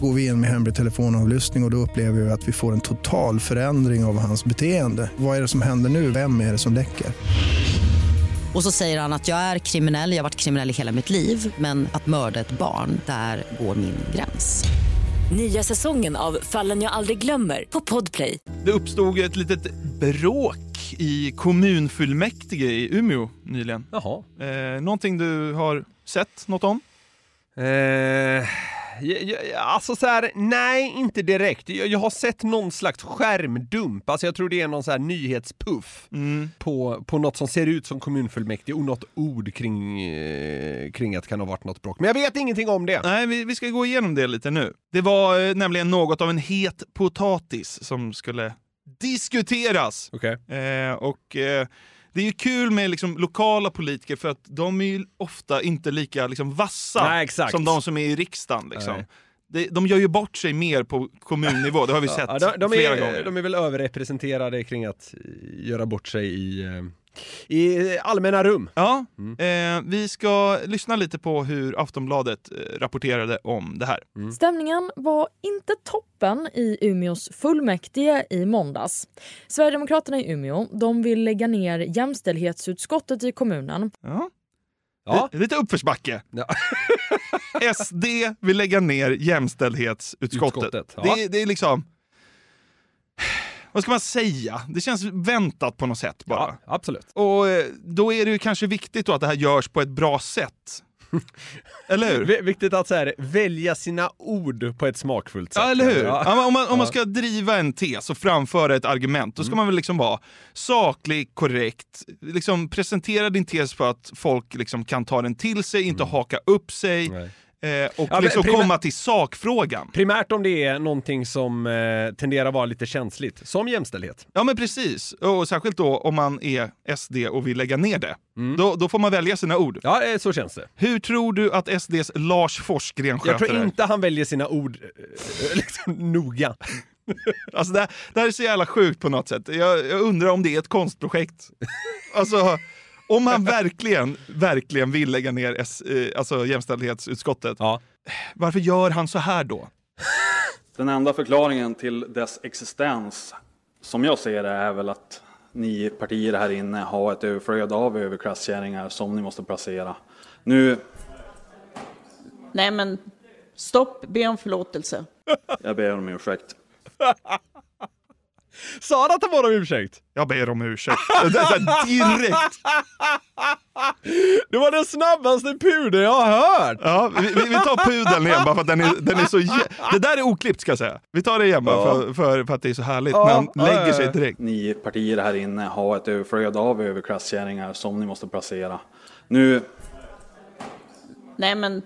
[0.00, 2.80] Går vi in med hemlig telefonavlyssning och, och då upplever vi att vi får en
[2.80, 5.10] total förändring av hans beteende.
[5.16, 6.10] Vad är det som händer nu?
[6.10, 7.06] Vem är det som läcker?
[8.54, 11.10] Och så säger han att jag är kriminell, jag har varit kriminell i hela mitt
[11.10, 14.64] liv men att mörda ett barn, där går min gräns.
[15.36, 18.38] Nya säsongen av Fallen jag aldrig glömmer på Podplay.
[18.64, 20.56] Det uppstod ett litet bråk
[20.98, 23.86] i kommunfullmäktige i Umeå nyligen.
[23.92, 24.22] Jaha.
[24.40, 26.80] Eh, någonting du har sett något om?
[27.56, 28.48] Eh,
[29.56, 31.68] alltså så här, nej inte direkt.
[31.68, 34.98] Jag, jag har sett någon slags skärmdump, alltså jag tror det är någon så här
[34.98, 36.08] nyhetspuff
[36.58, 41.22] på, på något som ser ut som kommunfullmäktige och något ord kring, eh, kring att
[41.22, 42.00] det kan ha varit något bråk.
[42.00, 43.00] Men jag vet ingenting om det.
[43.04, 44.72] Nej, vi, vi ska gå igenom det lite nu.
[44.92, 48.54] Det var eh, nämligen något av en het potatis som skulle
[49.00, 50.10] diskuteras.
[50.12, 50.32] Okej.
[50.32, 51.66] Eh, och eh,
[52.12, 55.90] det är ju kul med liksom, lokala politiker för att de är ju ofta inte
[55.90, 58.68] lika liksom, vassa Nej, som de som är i riksdagen.
[58.68, 59.04] Liksom.
[59.70, 62.70] De gör ju bort sig mer på kommunnivå, det har vi sett Ja, de, de,
[62.70, 63.24] flera är, gånger.
[63.24, 65.14] de är väl överrepresenterade kring att
[65.52, 66.70] göra bort sig i, eh,
[67.48, 68.70] i allmänna rum.
[68.74, 69.76] Ja, Mm.
[69.78, 73.98] eh, vi ska lyssna lite på hur Aftonbladet eh, rapporterade om det här.
[74.16, 74.32] Mm.
[74.32, 79.08] Stämningen var inte toppen i Umeås fullmäktige i måndags.
[79.48, 83.90] Sverigedemokraterna i Umeå de vill lägga ner jämställdhetsutskottet i kommunen.
[84.00, 84.30] Ja.
[85.04, 85.28] Ja.
[85.32, 86.22] Lite uppförsbacke.
[86.30, 86.44] Ja.
[87.74, 88.04] SD
[88.40, 90.74] vill lägga ner jämställdhetsutskottet.
[90.74, 91.14] Utskottet, ja.
[91.16, 91.84] det, det är liksom...
[93.72, 94.62] Vad ska man säga?
[94.68, 96.38] Det känns väntat på något sätt bara.
[96.38, 97.06] Ja, absolut.
[97.12, 99.88] Och eh, då är det ju kanske viktigt då att det här görs på ett
[99.88, 100.82] bra sätt.
[101.88, 102.42] eller hur?
[102.42, 105.62] Viktigt att så här, välja sina ord på ett smakfullt sätt.
[105.62, 106.04] Ja, eller hur?
[106.04, 106.46] Ja.
[106.46, 109.66] Om, man, om man ska driva en tes och framföra ett argument, då ska man
[109.66, 110.20] väl liksom vara
[110.52, 115.82] saklig, korrekt, liksom presentera din tes för att folk liksom kan ta den till sig,
[115.82, 117.30] inte haka upp sig Nej.
[117.62, 119.90] Eh, och Ja, liksom komma till sakfrågan.
[119.92, 124.26] Primärt om det är någonting som eh, tenderar att vara lite känsligt, som jämställdhet.
[124.32, 128.16] Ja men precis, och särskilt då om man är SD och vill lägga ner det.
[128.58, 129.78] Då, då får man välja sina ord.
[129.82, 130.68] Ja, eh, så känns det.
[130.74, 133.64] Hur tror du att SDs Lars Forsgren sköter Jag tror det?
[133.64, 134.88] inte han väljer sina ord eh,
[135.56, 136.54] liksom, noga.
[137.52, 139.48] Alltså det, det här är så jävla sjukt på något sätt.
[139.48, 141.50] Jag, jag undrar om det är ett konstprojekt.
[142.14, 142.58] Alltså,
[143.16, 147.80] om han verkligen, verkligen vill lägga ner S, eh, alltså jämställdhetsutskottet, Ja.
[148.34, 149.68] varför gör han så här då?
[150.76, 153.34] Den enda förklaringen till dess existens,
[153.82, 157.98] som jag ser det, är väl att ni partier här inne har ett överflöd av
[157.98, 159.96] överklasskärringar som ni måste placera.
[160.44, 160.76] Nu,
[162.52, 162.98] Nej men
[163.56, 165.04] stopp, be om förlåtelse.
[165.60, 166.56] jag ber om ursäkt.
[168.80, 170.00] Sa han att han bad om ursäkt?
[170.14, 170.98] Jag ber om ursäkt.
[171.22, 172.36] Det, det, det, direkt!
[174.50, 176.26] Det var den snabbaste pudeln jag har
[176.66, 176.78] hört!
[176.82, 179.38] Ja, vi, vi tar pudeln igen bara för att den är, den är så...
[179.92, 181.00] Det där är oklippt ska jag säga.
[181.12, 181.94] Vi tar det igen bara Ja.
[181.94, 183.12] för, för, för att det är så härligt.
[183.12, 184.38] Ja, han ja, lägger sig direkt.
[184.38, 188.80] Ni partier här inne har ett överflöd av överklasskärringar som ni måste placera.
[189.28, 189.60] Nu,
[191.36, 191.82] Nej men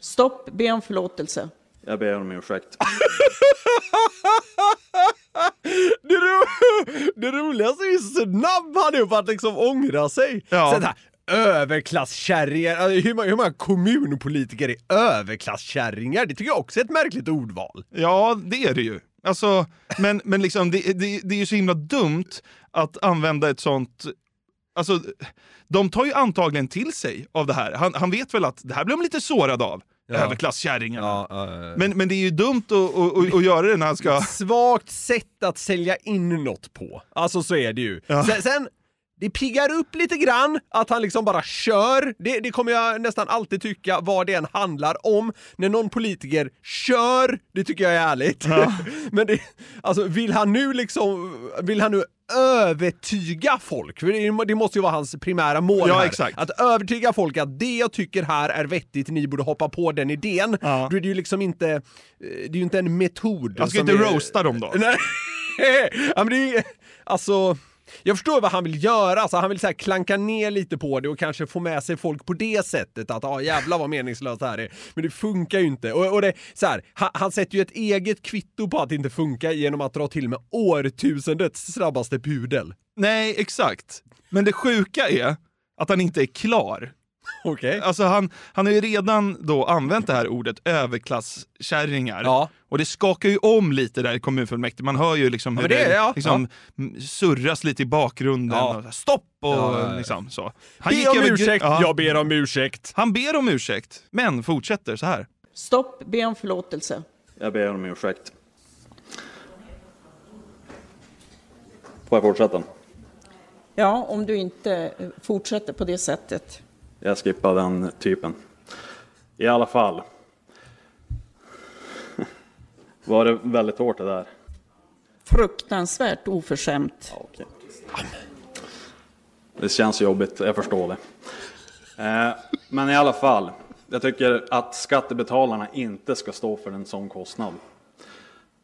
[0.00, 1.48] stopp, be om förlåtelse.
[1.86, 2.76] jag ber om ursäkt.
[6.02, 6.44] Det, ro
[7.20, 10.44] det roligaste är hur snabb han är på att liksom ångra sig.
[10.48, 10.72] Ja.
[10.74, 10.94] Så här,
[11.46, 16.26] överklasskärringar, alltså, hur, många- hur många kommunpolitiker är överklasskärringar?
[16.26, 17.84] Det tycker jag också är ett märkligt ordval.
[17.94, 19.00] Ja, det är det ju.
[19.24, 19.66] Alltså,
[19.98, 22.30] men men liksom, det, det, det är ju så himla dumt
[22.70, 24.04] att använda ett sånt...
[24.74, 25.00] Alltså,
[25.68, 27.72] de tar ju antagligen till sig av det här.
[27.72, 29.82] Han, han vet väl att det här blir de lite sårad av.
[30.10, 30.16] Ja.
[30.16, 31.26] Överklasskärringarna.
[31.76, 34.20] Men, men det är ju dumt att, att, att, att göra det när han ska...
[34.20, 37.02] Svagt sätt att sälja in något på.
[37.14, 38.00] Alltså så är det ju.
[38.06, 38.24] Ja.
[38.24, 38.68] Sen, sen,
[39.20, 42.14] det piggar upp lite grann att han liksom bara kör.
[42.18, 45.32] Det, det kommer jag nästan alltid tycka vad det än handlar om.
[45.56, 48.46] När någon politiker kör, det tycker jag är ärligt.
[49.12, 49.40] Men det,
[49.82, 52.04] alltså vill han nu liksom, vill han nu
[52.36, 54.00] övertyga folk?
[54.00, 56.06] För det, måste ju vara hans primära mål Ja, här.
[56.06, 56.38] exakt.
[56.38, 60.10] Att övertyga folk att det jag tycker här är vettigt, ni borde hoppa på den
[60.10, 60.50] idén.
[60.60, 61.80] Då är det ju liksom inte, eh,
[62.20, 63.56] det är ju inte en metod.
[63.58, 64.72] Han ska inte är- roasta dem då.
[64.76, 64.96] Nej,
[66.16, 66.62] ja, men det är ju,
[67.04, 67.56] alltså,
[68.02, 71.00] jag förstår vad han vill göra, alltså, han vill så här klanka ner lite på
[71.00, 74.40] det och kanske få med sig folk på det sättet att ah, jävlar vad meningslöst
[74.40, 74.72] det här är.
[74.94, 75.92] Men det funkar ju inte.
[75.92, 78.94] Och, och det, så här, han, han sätter ju ett eget kvitto på att det
[78.94, 82.74] inte funkar genom att dra till med årtusendets snabbaste pudel.
[82.96, 84.02] Nej, exakt.
[84.28, 85.36] Men det sjuka är
[85.80, 86.92] att han inte är klar.
[87.44, 87.80] Okej.
[87.80, 92.48] Alltså han, han har ju redan då använt det här ordet överklasskärringar.
[92.68, 94.84] Och det skakar ju om lite där i kommunfullmäktige.
[94.84, 96.48] Man hör ju liksom Ja, hur men det- det, ja, liksom
[97.00, 98.58] surras lite i bakgrunden.
[98.58, 98.68] Ja.
[98.68, 99.24] Och så här, Stopp!
[99.40, 99.98] Och Ja, ja, ja.
[99.98, 100.52] liksom så.
[100.84, 101.78] Be gick om över- ursäkt, Ja.
[101.82, 102.92] jag ber om ursäkt.
[102.96, 105.26] Han ber om ursäkt, men fortsätter så här.
[105.54, 107.02] Stopp, be om förlåtelse.
[107.40, 108.32] Jag ber om ursäkt.
[112.08, 112.62] Får jag fortsätta?
[113.74, 116.62] Ja, om du inte eh, fortsätter på det sättet.
[117.02, 118.34] Jag skippar den typen.
[119.36, 120.02] I alla fall.
[123.04, 124.26] Var det väldigt hårt det där?
[125.24, 127.14] Fruktansvärt oförskämt.
[129.60, 130.96] Det känns jobbigt, jag förstår det.
[132.04, 132.34] Eh,
[132.68, 133.50] Men i alla fall,
[133.86, 137.54] jag tycker att skattebetalarna inte ska stå för en sån kostnad.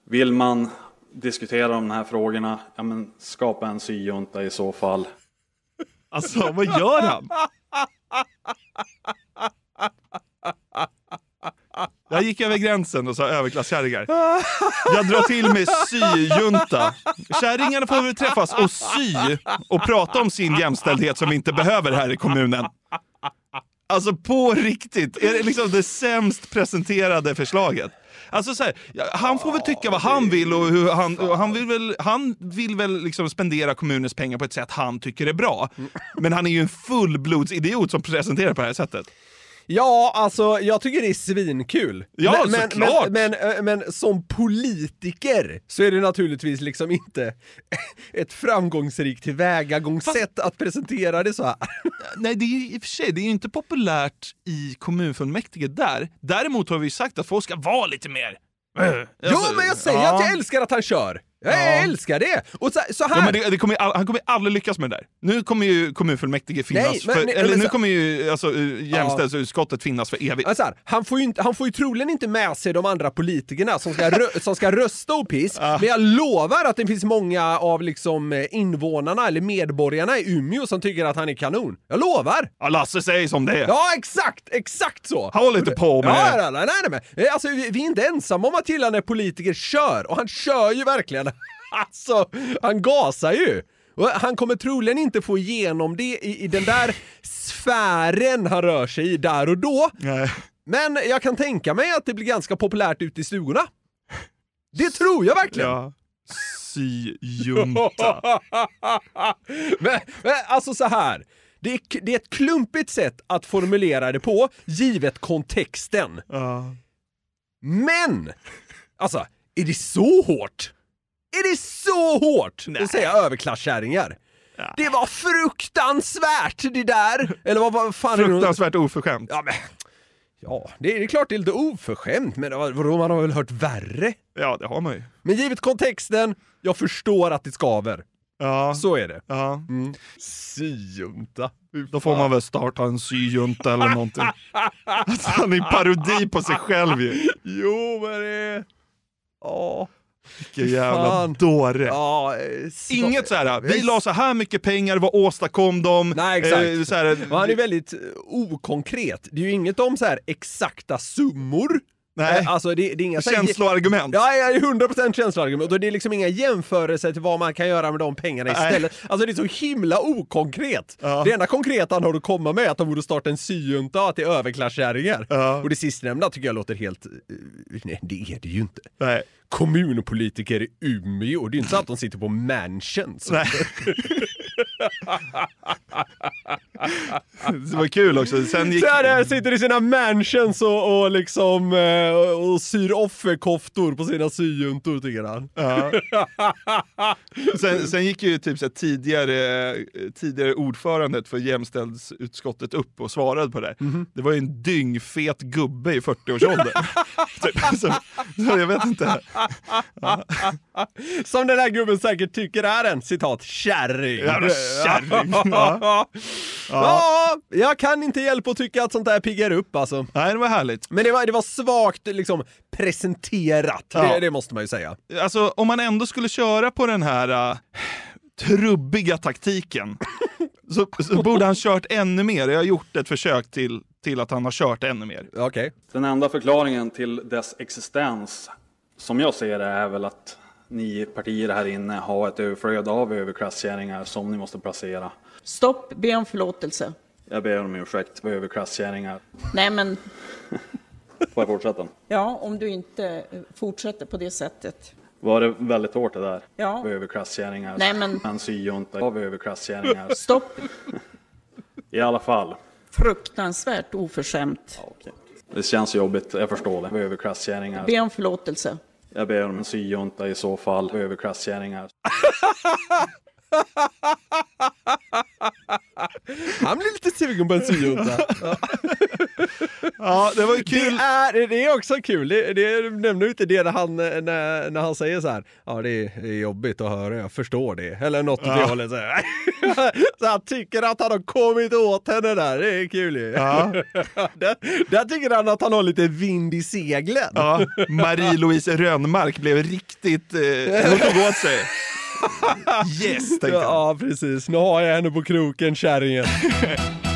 [0.04, 0.70] Vill man
[1.12, 5.06] diskutera de här frågorna, ja men skapa en syjunta i så fall.
[6.08, 7.28] Alltså vad gör han?
[12.08, 14.06] Jag gick över gränsen och sa överklasskärringar.
[14.94, 16.94] Jag drar till med syjunta.
[17.40, 19.14] Kärringarna får väl träffas och sy
[19.68, 22.66] och prata om sin jämställdhet som vi inte behöver här i kommunen.
[23.88, 27.92] Alltså på riktigt, är det liksom det sämst presenterade förslaget?
[28.30, 28.74] Alltså så här,
[29.12, 32.36] han får väl tycka vad han vill och hur han, och han vill väl, han
[32.38, 35.68] vill väl liksom spendera kommunens pengar på ett sätt han tycker är bra.
[36.18, 39.06] Men han är ju en fullblodsidiot som presenterar på det här sättet.
[39.66, 42.04] Ja, alltså jag tycker det är svinkul.
[42.16, 43.08] Ja, men, såklart.
[43.10, 47.34] men, men, men som politiker så är det naturligtvis liksom inte
[48.12, 51.56] ett framgångsrikt tillvägagångssätt att presentera det så här.
[52.16, 55.68] Nej, det är ju i och för sig det är ju inte populärt i kommunfullmäktige
[55.68, 56.08] där.
[56.20, 58.38] Däremot har vi sagt att folk ska vara lite mer...
[58.78, 58.84] Jo,
[59.28, 60.14] Alltså, men jag säger ja.
[60.14, 61.20] att jag älskar att han kör!
[61.44, 61.58] Jag Ja.
[61.58, 62.42] älskar det!
[62.60, 63.26] Och så, så här...
[63.26, 65.04] Ja, det, det kommer, han kommer aldrig lyckas med det där.
[65.22, 68.82] Nu kommer ju kommunfullmäktige finnas, Nej, men- för, eller men nu kommer ju alltså, eh,
[68.88, 70.48] jämställdhetsutskottet finnas för evigt.
[70.48, 73.10] Alltså här, han, får ju inte, han får ju troligen inte med sig de andra
[73.10, 77.04] politikerna som ska, rö, som ska rösta och piss, men jag lovar att det finns
[77.04, 81.76] många av liksom eh, invånarna eller medborgarna i Umeå som tycker att han är kanon.
[81.88, 82.50] Jag lovar!
[82.60, 83.68] Ja, Lasse säger som det är.
[83.68, 84.48] Ja, exakt!
[84.52, 85.30] Exakt så!
[85.34, 86.10] Håll inte på med...
[86.10, 87.28] Ja, nej, nej, nej, nej.
[87.28, 90.72] Alltså, vi, vi är inte ensamma om att gilla när politiker kör, och han kör
[90.72, 91.26] ju verkligen.
[91.76, 92.30] Alltså,
[92.62, 93.62] han gasar ju!
[94.14, 99.12] Han kommer troligen inte få igenom det i, i den där sfären han rör sig
[99.12, 99.90] i där och då.
[99.98, 100.32] Nej.
[100.66, 103.60] Men jag kan tänka mig att det blir ganska populärt ute i stugorna.
[104.72, 105.68] Det tror jag verkligen!
[105.68, 105.92] Ja.
[106.74, 108.20] Syjunta.
[109.80, 111.24] men, men alltså så här.
[111.60, 116.20] Det är, det är ett klumpigt sätt att formulera det på, givet kontexten.
[117.62, 118.32] Men!
[118.96, 120.72] Alltså, är det så hårt?
[121.38, 124.18] Är det så hårt att säga överklasskärringar?
[124.76, 127.38] Det var fruktansvärt det där!
[127.44, 128.24] Eller vad, vad fan är det?
[128.28, 129.30] Fruktansvärt oförskämt.
[129.32, 129.54] Ja, men,
[130.40, 133.32] ja det, är, det är klart det är lite oförskämt, men vadå, man har väl
[133.32, 134.12] hört värre?
[134.38, 135.02] Ja, det har man ju.
[135.22, 138.04] Men givet kontexten, jag förstår att det skaver.
[138.38, 138.74] Ja.
[138.74, 139.20] Så är det.
[139.26, 139.54] Ja.
[139.54, 139.94] Mm.
[140.18, 141.50] Syjunta.
[141.92, 144.24] Då får man väl starta en syjunta eller någonting.
[144.84, 147.28] Alltså, han är en parodi på sig själv ju.
[147.42, 148.64] Jo, men det...
[149.40, 149.88] Ja.
[150.38, 151.32] Vilken jävla Fan.
[151.32, 151.84] dåre.
[151.84, 156.10] Ja, eh, så- Inget så här, vi la så här mycket pengar, vad åstadkom de?
[156.10, 156.62] Nej, exakt.
[156.64, 159.28] Eh, så här, han är väldigt eh, okonkret.
[159.32, 161.80] Det är ju inget om så här exakta summor.
[162.16, 162.38] Nej.
[162.40, 164.14] Eh, Alltså det, det är inga Känsloargument.
[164.14, 165.72] Ja, ja, 100% känsloargument.
[165.72, 168.66] Och det är liksom inga jämförelser till vad man kan göra med de pengarna Nej.
[168.68, 168.92] istället.
[169.08, 170.98] Alltså det är så himla okonkret.
[171.24, 174.12] Det enda konkreta han har att komma med är att de borde starta en syjunta
[174.12, 175.26] till överklasskärringar.
[175.62, 177.06] Och det sistnämnda tycker jag låter helt...
[177.06, 177.12] eh,
[177.84, 178.80] Nej, det är det ju inte.
[179.00, 179.22] Nej.
[179.48, 183.30] Kommunpolitiker i Umeå, det är inte så att de sitter på mansions.
[187.70, 188.44] Det var kul också.
[188.44, 188.84] Sen gick...
[188.84, 194.30] Så här sitter i sina mansions och, och liksom eh, och syr offerkoftor på sina
[194.30, 195.48] syjuntor tycker han.
[195.54, 195.92] Ja.
[197.60, 199.76] Sen, sen gick ju typ så tidigare,
[200.14, 203.74] tidigare ordförandet för jämställdhetsutskottet upp och svarade på det.
[204.14, 206.66] Det var ju en dyngfet gubbe i 40-årsåldern.
[207.42, 207.92] typ, så,
[208.36, 209.20] så jag vet inte.
[211.24, 214.18] Som den här gubben säkert tycker är en citat kärring.
[214.18, 214.48] Jävla
[214.84, 215.32] kärring.
[215.52, 216.06] Ja.
[216.70, 217.36] Ja.
[217.48, 220.06] jag kan inte hjälpa att tycka att sånt där piggar upp alltså.
[220.14, 220.90] Nej, det var härligt.
[220.90, 222.44] Men det var, det var svagt liksom
[222.76, 224.02] presenterat, Ja.
[224.02, 224.96] det, det måste man ju säga.
[225.22, 227.56] Alltså om man ändå skulle köra på den här uh,
[228.40, 229.98] trubbiga taktiken
[230.70, 232.48] så, så borde han kört ännu mer.
[232.48, 235.26] Jag har gjort ett försök till, till att han har kört ännu mer.
[235.36, 235.72] Okej.
[235.92, 238.50] Den enda förklaringen till dess existens,
[238.98, 240.36] som jag ser det, är väl att
[240.68, 245.12] ni partier här inne har ett överflöd av överklasskärringar som ni måste placera.
[245.42, 246.92] Stopp, be om förlåtelse.
[247.24, 249.20] Jag ber om ursäkt för överklasskärringar.
[249.54, 249.96] Nej men,
[251.18, 251.86] Får jag fortsätta?
[252.08, 254.94] ja, om du inte eh, fortsätter på det sättet.
[255.20, 256.40] Var det väldigt hårt det där?
[256.56, 256.82] Ja.
[256.82, 257.76] För överklasskärringar.
[257.78, 260.08] Nej, men- En syjunta av överklasskärringar.
[260.14, 260.60] Stopp,
[261.90, 262.54] I alla fall.
[262.90, 264.80] fruktansvärt oförskämt.
[265.54, 266.98] Det känns jobbigt, jag förstår det.
[267.00, 267.84] Överklasskärringar.
[267.86, 268.78] Be om förlåtelse.
[269.16, 270.90] Jag ber om en syjunta i så fall.
[270.96, 271.88] Överklasskärringar.
[276.60, 278.18] Han blir lite sugen på en syjunta.
[279.98, 280.96] Ja, det var kul.
[280.96, 284.80] Det är, det är också kul, det, det nämner inte det när han, när, när
[284.80, 285.44] han säger så här.
[285.66, 287.98] Ja det är, det är jobbigt att höra, jag förstår det.
[288.06, 288.66] Eller något åt det Ja.
[288.66, 288.90] hållet.
[288.90, 289.22] Så, här.
[290.18, 293.30] så han tycker att han har kommit åt henne där, det är kul ju.
[293.30, 293.72] Ja.
[294.34, 294.56] där,
[294.90, 297.32] där tycker han att han har lite vind i seglen.
[297.34, 300.34] Ja, Marie-Louise Rönnmark blev riktigt...
[300.34, 300.40] Eh,
[300.90, 301.58] hon tog åt sig.
[303.02, 303.62] Yes, tänkte han.
[303.62, 304.48] Ja, precis.
[304.48, 306.24] Nu har jag henne på kroken, kärringen.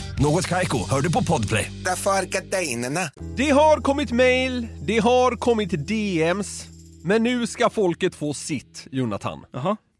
[0.19, 1.71] Något Kaiko, hör du på Podplay.
[1.85, 3.09] Därför är.
[3.37, 6.67] Det har kommit mail, det har kommit DMs,
[7.03, 9.39] men nu ska folket få sitt, Jonathan.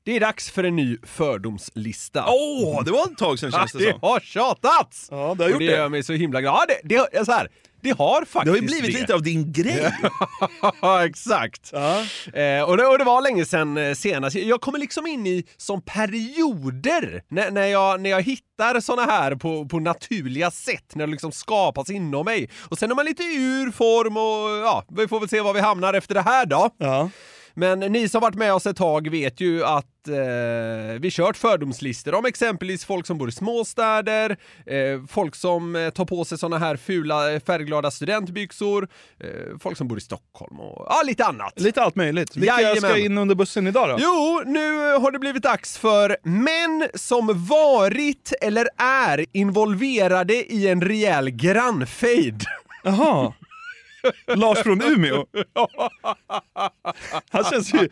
[0.05, 2.25] Det är dags för en ny fördomslista.
[2.27, 3.99] Åh, det var ett tag sedan känns det det som.
[4.01, 5.07] har tjatats!
[5.11, 5.71] Ja, det har Och gjort det det.
[5.77, 6.55] gör mig så himla glad.
[6.69, 7.47] Ja, det, det, är så här,
[7.81, 8.99] det har faktiskt Det har ju blivit det.
[9.01, 9.93] lite av din grej.
[10.81, 11.73] Ja, exakt.
[11.73, 14.35] Eh, och, det, och det var länge sedan eh, senast.
[14.35, 19.35] Jag kommer liksom in i som perioder när, när, jag, när jag hittar såna här
[19.35, 22.49] på, på naturliga sätt, när det liksom skapas inom mig.
[22.69, 25.59] Och sen är man lite ur form och ja, vi får väl se var vi
[25.59, 26.69] hamnar efter det här då.
[26.77, 27.09] Ja.
[27.53, 32.13] Men ni som varit med oss ett tag vet ju att eh, vi kört fördomslistor
[32.15, 36.57] om exempelvis folk som bor i småstäder, eh, folk som eh, tar på sig såna
[36.57, 38.87] här fula eh, färgglada studentbyxor,
[39.19, 41.59] eh, folk som bor i Stockholm och ja, lite annat.
[41.59, 42.35] Lite allt möjligt.
[42.35, 42.97] Vilka ska Jajamän.
[42.97, 43.95] in under bussen idag då?
[43.99, 50.81] Jo, nu har det blivit dags för män som varit eller är involverade i en
[50.81, 52.43] rejäl grannfejd.
[52.83, 53.33] Jaha.
[54.35, 55.25] Lars från Umeå?
[57.31, 57.89] Han känns ju...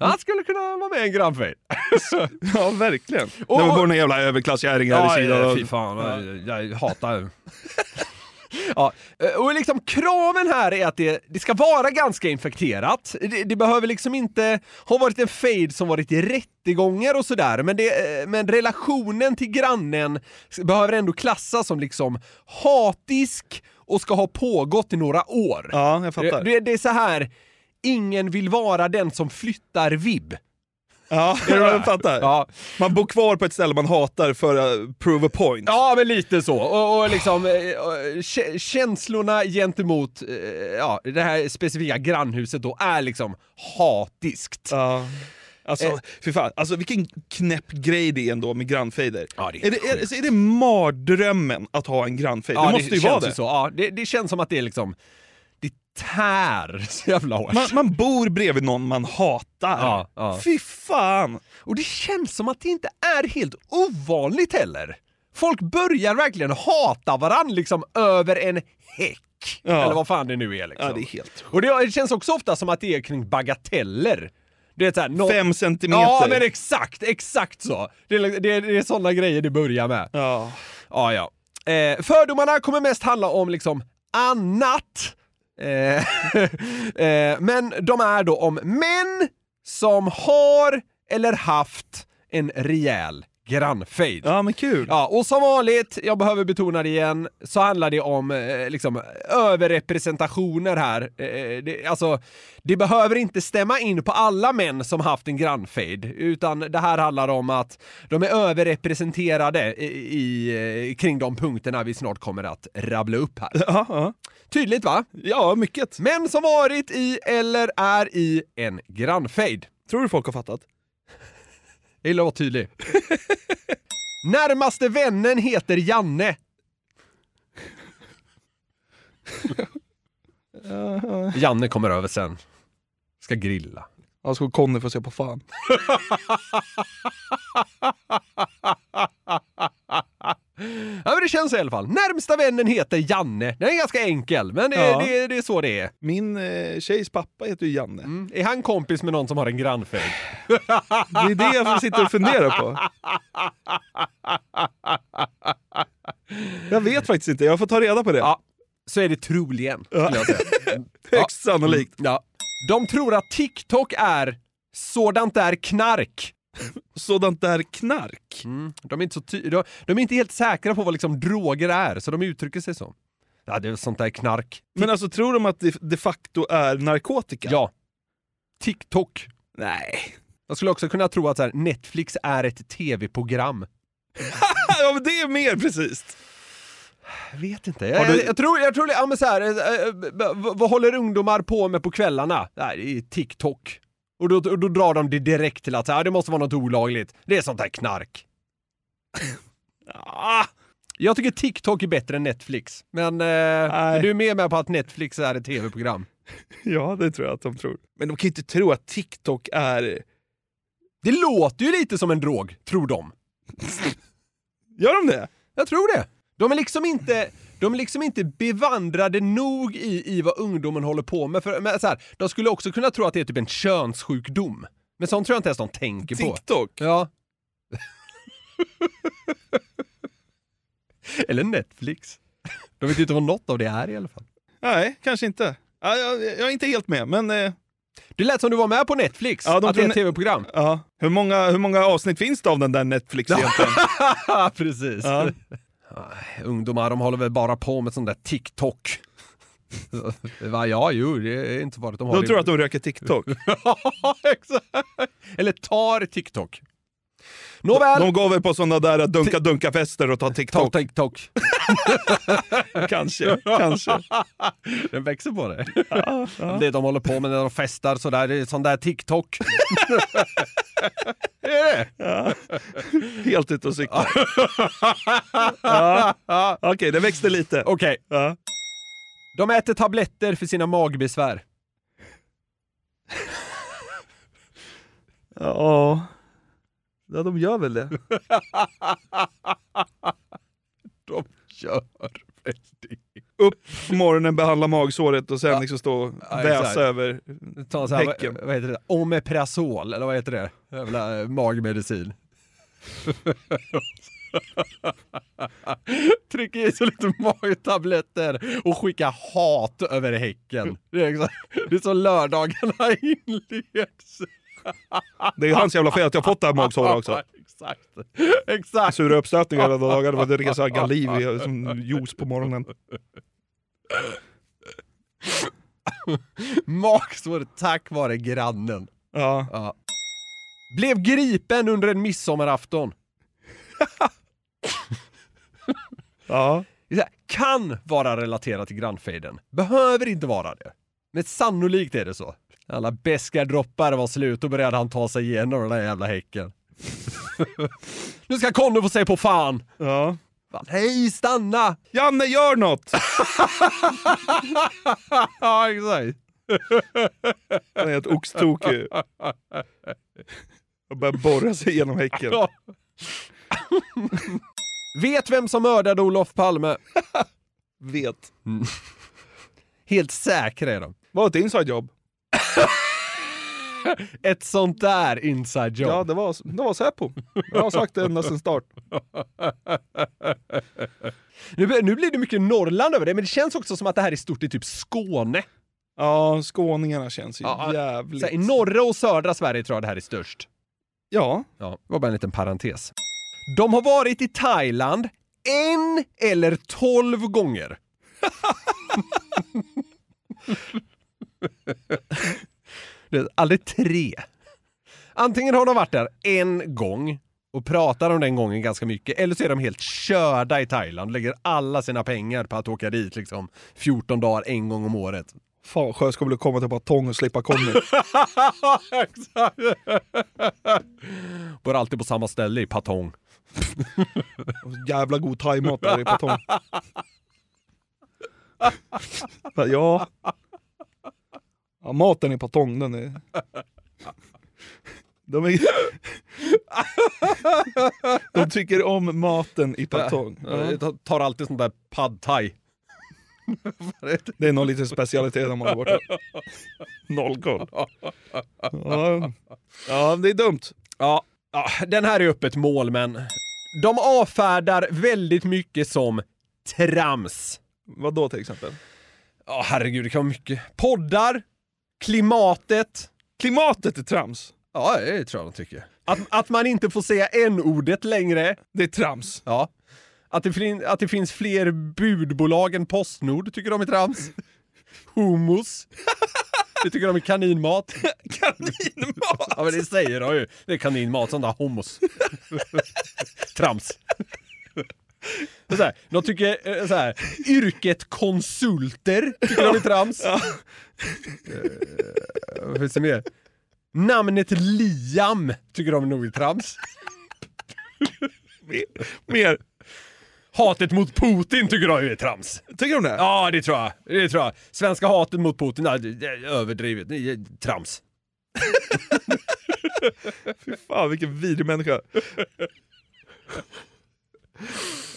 [0.00, 1.54] Han skulle kunna vara med i en grannfejd.
[2.54, 3.28] Ja, verkligen.
[3.46, 5.38] Och- det var bara några jävla överklasskärringar Ja, i sidan.
[5.48, 5.98] ja, fy fan.
[6.46, 7.28] Jag, jag hatar
[8.76, 13.16] Ja, eh, och liksom kraven här är att det, det ska vara ganska infekterat.
[13.20, 17.62] Det, det behöver liksom inte ha varit en fade som varit i rättegångar och sådär,
[17.62, 20.20] men, det, eh, men relationen till grannen
[20.62, 22.18] behöver ändå klassas som liksom
[22.62, 25.70] hatisk och ska ha pågått i några år.
[25.72, 26.44] Ja, jag fattar.
[26.44, 27.30] Det, det är så här,
[27.82, 30.34] ingen vill vara den som flyttar vibb.
[31.10, 32.20] Ja, jag fattar.
[32.20, 32.46] Ja.
[32.78, 35.64] Man bor kvar på ett ställe man hatar för att prove a point.
[35.68, 36.56] Ja, men lite så.
[36.58, 37.74] Och, och liksom eh, eh,
[38.16, 40.34] kä- känslorna gentemot eh,
[40.78, 43.34] ja, det här specifika grannhuset då är liksom
[43.78, 44.68] hatiskt.
[44.70, 45.06] Ja.
[45.64, 45.94] Alltså, Eh.
[46.24, 46.50] fy fan.
[46.56, 49.26] alltså vilken knäpp grej det är ändå med grannfejder.
[49.36, 52.58] Ja, det är är, det, är, är det mardrömmen att ha en grannfejd?
[52.58, 53.34] Ja, det måste ju känns vara det.
[53.34, 53.42] Så.
[53.42, 53.90] Ja, det.
[53.90, 54.98] Det känns som att det är liksom, det
[56.14, 57.52] tär så jävla hårt.
[57.52, 59.78] Man, man bor bredvid någon man hatar.
[59.78, 60.40] Ja, ja.
[60.44, 61.40] Fy fan!
[61.60, 62.88] Och det känns som att det inte
[63.18, 64.96] är helt ovanligt heller.
[65.34, 68.56] Folk börjar verkligen hata varandra liksom över en
[68.96, 69.60] häck.
[69.62, 69.84] Ja.
[69.84, 70.88] Eller vad fan det nu är liksom.
[70.88, 73.28] Ja, det är helt Och det, det känns också ofta som att det är kring
[73.28, 74.30] bagateller.
[74.74, 76.02] Det är så här, nå- Fem centimeter.
[76.02, 77.88] Ja men exakt, exakt så.
[78.08, 80.08] Det är, det, det är sådana grejer det börjar med.
[80.12, 80.52] Ja.
[80.90, 81.30] Ja, ja.
[81.72, 83.82] Eh, fördomarna kommer mest handla om liksom
[84.12, 85.14] annat.
[85.60, 85.96] Eh,
[87.06, 89.28] eh, men de är då om män
[89.64, 90.80] som har
[91.10, 94.26] eller haft en rejäl grannfejd.
[94.26, 94.86] Ja men kul.
[94.88, 99.02] Ja, och som vanligt, jag behöver betona det igen, så handlar det om eh, liksom
[99.28, 101.02] överrepresentationer här.
[101.02, 102.18] Eh, det, alltså,
[102.62, 106.98] det behöver inte stämma in på alla män som haft en grannfejd, utan det här
[106.98, 109.86] handlar om att de är överrepresenterade i,
[110.18, 113.50] i, eh, kring de punkterna vi snart kommer att rabbla upp här.
[113.66, 114.12] Ja, ja.
[114.50, 115.04] Tydligt va?
[115.10, 115.98] ja, mycket.
[115.98, 119.66] Män som varit i eller är i en grannfejd.
[119.90, 120.60] Tror du folk har fattat?
[122.02, 122.68] Jag gillar att vara tydlig.
[124.32, 126.36] Närmaste vännen heter Janne.
[131.36, 132.38] Janne kommer över sen.
[133.20, 133.86] Ska grilla.
[134.22, 135.42] Ja, så Conny får se på fan.
[141.04, 141.86] Ja men det känns i alla fall.
[141.88, 143.56] Närmsta vännen heter Janne.
[143.58, 144.98] Den är ganska enkel, men det, Ja.
[145.06, 145.90] det, det är så det är.
[146.00, 148.02] Min eh, tjejs pappa heter ju Janne.
[148.02, 148.30] Mm.
[148.34, 150.02] Är han kompis med någon som har en grannfejd?
[150.48, 152.78] Det är det jag sitter och funderar på.
[156.70, 158.18] Jag vet faktiskt inte, jag får ta reda på det.
[158.18, 158.40] Ja,
[158.90, 160.38] så är det troligen, jag säga.
[161.10, 161.94] Högst sannolikt.
[161.96, 162.22] Ja.
[162.68, 164.38] De tror att TikTok är
[164.76, 166.34] sådant där knark.
[166.94, 168.42] Sådant där knark?
[168.44, 168.72] Mm.
[168.82, 171.68] De, är inte så ty- de, de är inte helt säkra på vad liksom droger
[171.68, 172.94] är, så de uttrycker sig så.
[173.44, 174.62] Ja, det är sånt där knark.
[174.74, 177.48] Men alltså tror de att det de facto är narkotika?
[177.52, 177.70] Ja.
[178.62, 179.28] TikTok.
[179.58, 180.14] Nej.
[180.48, 183.66] Jag skulle också kunna tro att här, Netflix är ett tv-program.
[184.82, 186.16] ja men det är mer precis.
[187.32, 187.86] Jag vet inte.
[187.86, 190.70] Jag, du- jag, jag tror, jag tror ja men så här, eh, eh, v- vad
[190.70, 192.48] håller ungdomar på med på kvällarna?
[192.54, 193.80] Nej, det är TikTok.
[194.20, 196.38] Och då, och då drar de det direkt till att så här, det måste vara
[196.42, 197.14] något olagligt.
[197.24, 198.26] Det är sånt där knark.
[199.94, 200.44] Ah,
[200.98, 202.84] Jag tycker TikTok är bättre än Netflix.
[202.92, 206.06] Men, eh, men du är med med på att Netflix är ett tv-program?
[206.64, 207.78] Ja, det tror jag att de tror.
[207.98, 210.02] Men de kan ju inte tro att TikTok är...
[211.02, 213.12] Det låter ju lite som en drog, tror de.
[214.78, 215.28] Gör de det?
[215.54, 216.08] Jag tror det.
[216.36, 217.30] De är liksom inte,
[217.60, 221.42] de är liksom inte bevandrade nog i, i vad ungdomen håller på med.
[221.42, 224.66] För, men så här, de skulle också kunna tro att det är typ en könssjukdom.
[224.98, 226.22] Men sånt tror jag inte ens de tänker på.
[226.36, 226.70] TikTok?
[226.74, 227.08] Ja.
[231.28, 232.18] Eller Netflix.
[232.78, 234.24] De vet ju inte vad något av det är i alla fall.
[234.62, 235.56] Nej, kanske inte.
[235.82, 237.30] Ja, jag, jag är inte helt med, men...
[237.30, 237.52] Eh,
[238.16, 240.46] Det lät som du var med på Netflix, Ja, de att det är ett tv-program.
[240.54, 240.80] ja.
[240.98, 243.70] hur, många, hur många avsnitt finns det av den där Netflix egentligen?
[244.54, 245.04] Precis.
[245.04, 245.28] Ja.
[246.44, 248.98] Ungdomar, de håller väl bara på med sån där TikTok.
[250.40, 251.98] Va, ja, jo, det är inte farligt.
[251.98, 253.26] De, har De tror att de röker TikTok.
[254.02, 254.66] Ja, exakt.
[255.38, 256.62] Eller tar TikTok.
[257.62, 258.00] Nåväl.
[258.00, 260.72] De går väl på sådana där dunka-dunka-fester och tar Ta TikTok.
[260.72, 261.30] TikTok.
[262.88, 263.90] kanske, kanske.
[264.90, 265.64] Den växer på det.
[266.60, 269.38] Det de håller på med när de festar sådär, det är sån där TikTok.
[271.96, 272.32] Ja.
[273.24, 274.08] Helt ute och cyklar.
[275.62, 276.58] Ja.
[276.62, 277.62] Okej, det växte lite.
[277.66, 277.96] Okej.
[278.08, 278.36] Ja.
[279.38, 281.44] De äter tabletter för sina magbesvär.
[285.40, 286.06] Ja.
[287.12, 287.88] Ja, de gör väl det.
[291.04, 292.10] De gör väl
[292.80, 292.96] det.
[293.44, 293.54] Upp
[293.88, 296.76] på morgonen, behandla magsåret och sen liksom stå och Ja, väsa exakt.
[296.76, 297.20] över
[297.70, 298.34] Ta så här, häcken.
[298.34, 298.78] vad, vad heter det?
[298.86, 300.50] Omeprazol, eller vad heter det?
[300.76, 302.12] Jävla eh, magmedicin.
[306.32, 310.78] Trycker i sig lite magtabletter och skickar hat över häcken.
[310.90, 311.34] Det är, exakt,
[311.70, 312.96] det är så lördagarna
[313.26, 314.22] inleds.
[315.36, 317.22] Det är hans jävla fel att jag fått det här magsåret också.
[317.40, 317.80] exakt.
[318.46, 318.96] Exakt.
[318.96, 322.64] Sura uppstötningar hela dagarna, det var resa Galiv i- som juice på morgonen.
[326.66, 328.88] Magsår tack vare grannen.
[329.12, 329.46] Ja.
[329.52, 329.74] Ja.
[330.76, 332.92] Blev gripen under en midsommarafton.
[336.26, 336.64] Ja.
[336.88, 339.38] Det här, kan vara relaterat till grannfejden.
[339.50, 340.72] Behöver inte vara det.
[341.12, 342.34] Men sannolikt är det så.
[342.72, 346.52] Alla beska droppar var slut och började han ta sig igenom den där jävla häcken.
[348.26, 349.62] nu ska Conny få se på fan!
[349.76, 350.16] Ja.
[350.52, 351.76] Fan, hej, stanna!
[351.90, 352.92] Janne, gör något!
[355.40, 356.18] ja, exakt.
[357.74, 358.86] Han är helt oxtokig.
[360.90, 362.32] Och börjar borra sig genom häcken.
[365.02, 366.76] Vet vem som mördade Olof Palme?
[367.80, 368.32] Vet.
[369.86, 370.94] Helt säkra är de.
[371.12, 371.90] Var ett inside jobb.
[374.22, 375.88] Ett sånt där inside job.
[375.88, 377.12] Ja, det var, det var Säpo.
[377.52, 378.64] Jag har sagt det ända sedan start.
[381.56, 384.02] Nu, nu blir det mycket Norrland över det, men det känns också som att det
[384.02, 385.42] här är stort i typ Skåne.
[385.96, 388.22] Ja, skåningarna känns ju Ja, jävligt...
[388.22, 390.48] Här, I norra och södra Sverige tror jag det här är störst.
[391.08, 391.44] Ja.
[391.58, 392.92] Ja, det var bara en liten parentes.
[393.56, 395.08] De har varit i Thailand
[395.48, 397.78] en eller tolv gånger.
[403.08, 404.14] det är aldrig tre.
[405.14, 407.18] Antingen har de varit där en gång
[407.52, 411.12] och pratar om den gången ganska mycket, eller så är de helt körda i Thailand,
[411.12, 415.34] lägger alla sina pengar på att åka dit liksom 14 dagar en gång om året.
[415.64, 417.72] Fan vad skönt att komma till Batong och slippa Conny.
[421.62, 423.12] Bor alltid på samma ställe i Patong.
[424.88, 426.38] Jävla god thaimat där i Patong.
[429.72, 430.06] ja.
[431.84, 431.92] Ja.
[431.92, 433.12] Maten i Patong den är...
[435.24, 435.60] De, är...
[438.32, 440.36] De tycker om maten i Patong.
[440.80, 442.54] Jag tar alltid sånt där pad thai.
[444.36, 445.98] Det är någon liten specialitet när man är borta.
[447.08, 447.68] Noll koll.
[447.72, 449.32] Ja.
[449.88, 450.60] ja, det är dumt.
[450.98, 453.20] Ja, ja, den här är öppet mål, men
[453.82, 456.22] de avfärdar väldigt mycket som
[456.76, 457.60] trams.
[457.84, 458.72] Vad då till exempel?
[459.46, 460.76] Ja, herregud, det kan vara mycket.
[460.76, 461.42] Poddar,
[462.00, 463.10] klimatet.
[463.40, 464.52] Klimatet är trams.
[464.74, 465.86] Ja, det tror jag de tycker.
[466.04, 468.56] Att, att man inte får säga n-ordet längre.
[468.74, 469.42] Det är trams.
[469.44, 469.68] Ja.
[470.28, 474.30] Att det, fin- att det finns fler budbolag än Postnord tycker de är trams.
[475.14, 475.88] Hummus.
[476.84, 477.94] Det tycker de är kaninmat.
[478.30, 479.46] kaninmat?
[479.56, 480.46] Ja men det säger de ju.
[480.66, 482.00] Det är kaninmat, sån där hummus.
[483.56, 483.98] trams.
[485.76, 487.14] Så här, de tycker eh, så här,
[487.46, 490.20] yrket konsulter tycker de är trams.
[490.24, 490.40] Ja.
[491.46, 493.22] Eh, Vad finns det mer?
[493.94, 496.76] Namnet Liam tycker de nog är trams.
[498.66, 498.84] mer,
[499.26, 499.58] mer.
[500.52, 502.62] Hatet mot Putin tycker de är trams.
[502.78, 503.08] Tycker de det?
[503.16, 503.92] Ja, det tror jag.
[504.04, 504.52] Det tror jag.
[504.70, 507.08] Svenska hatet mot Putin, nej, det är överdrivet.
[507.08, 508.02] Det är trams.
[510.64, 512.00] Fy fan vilken vidrig människa.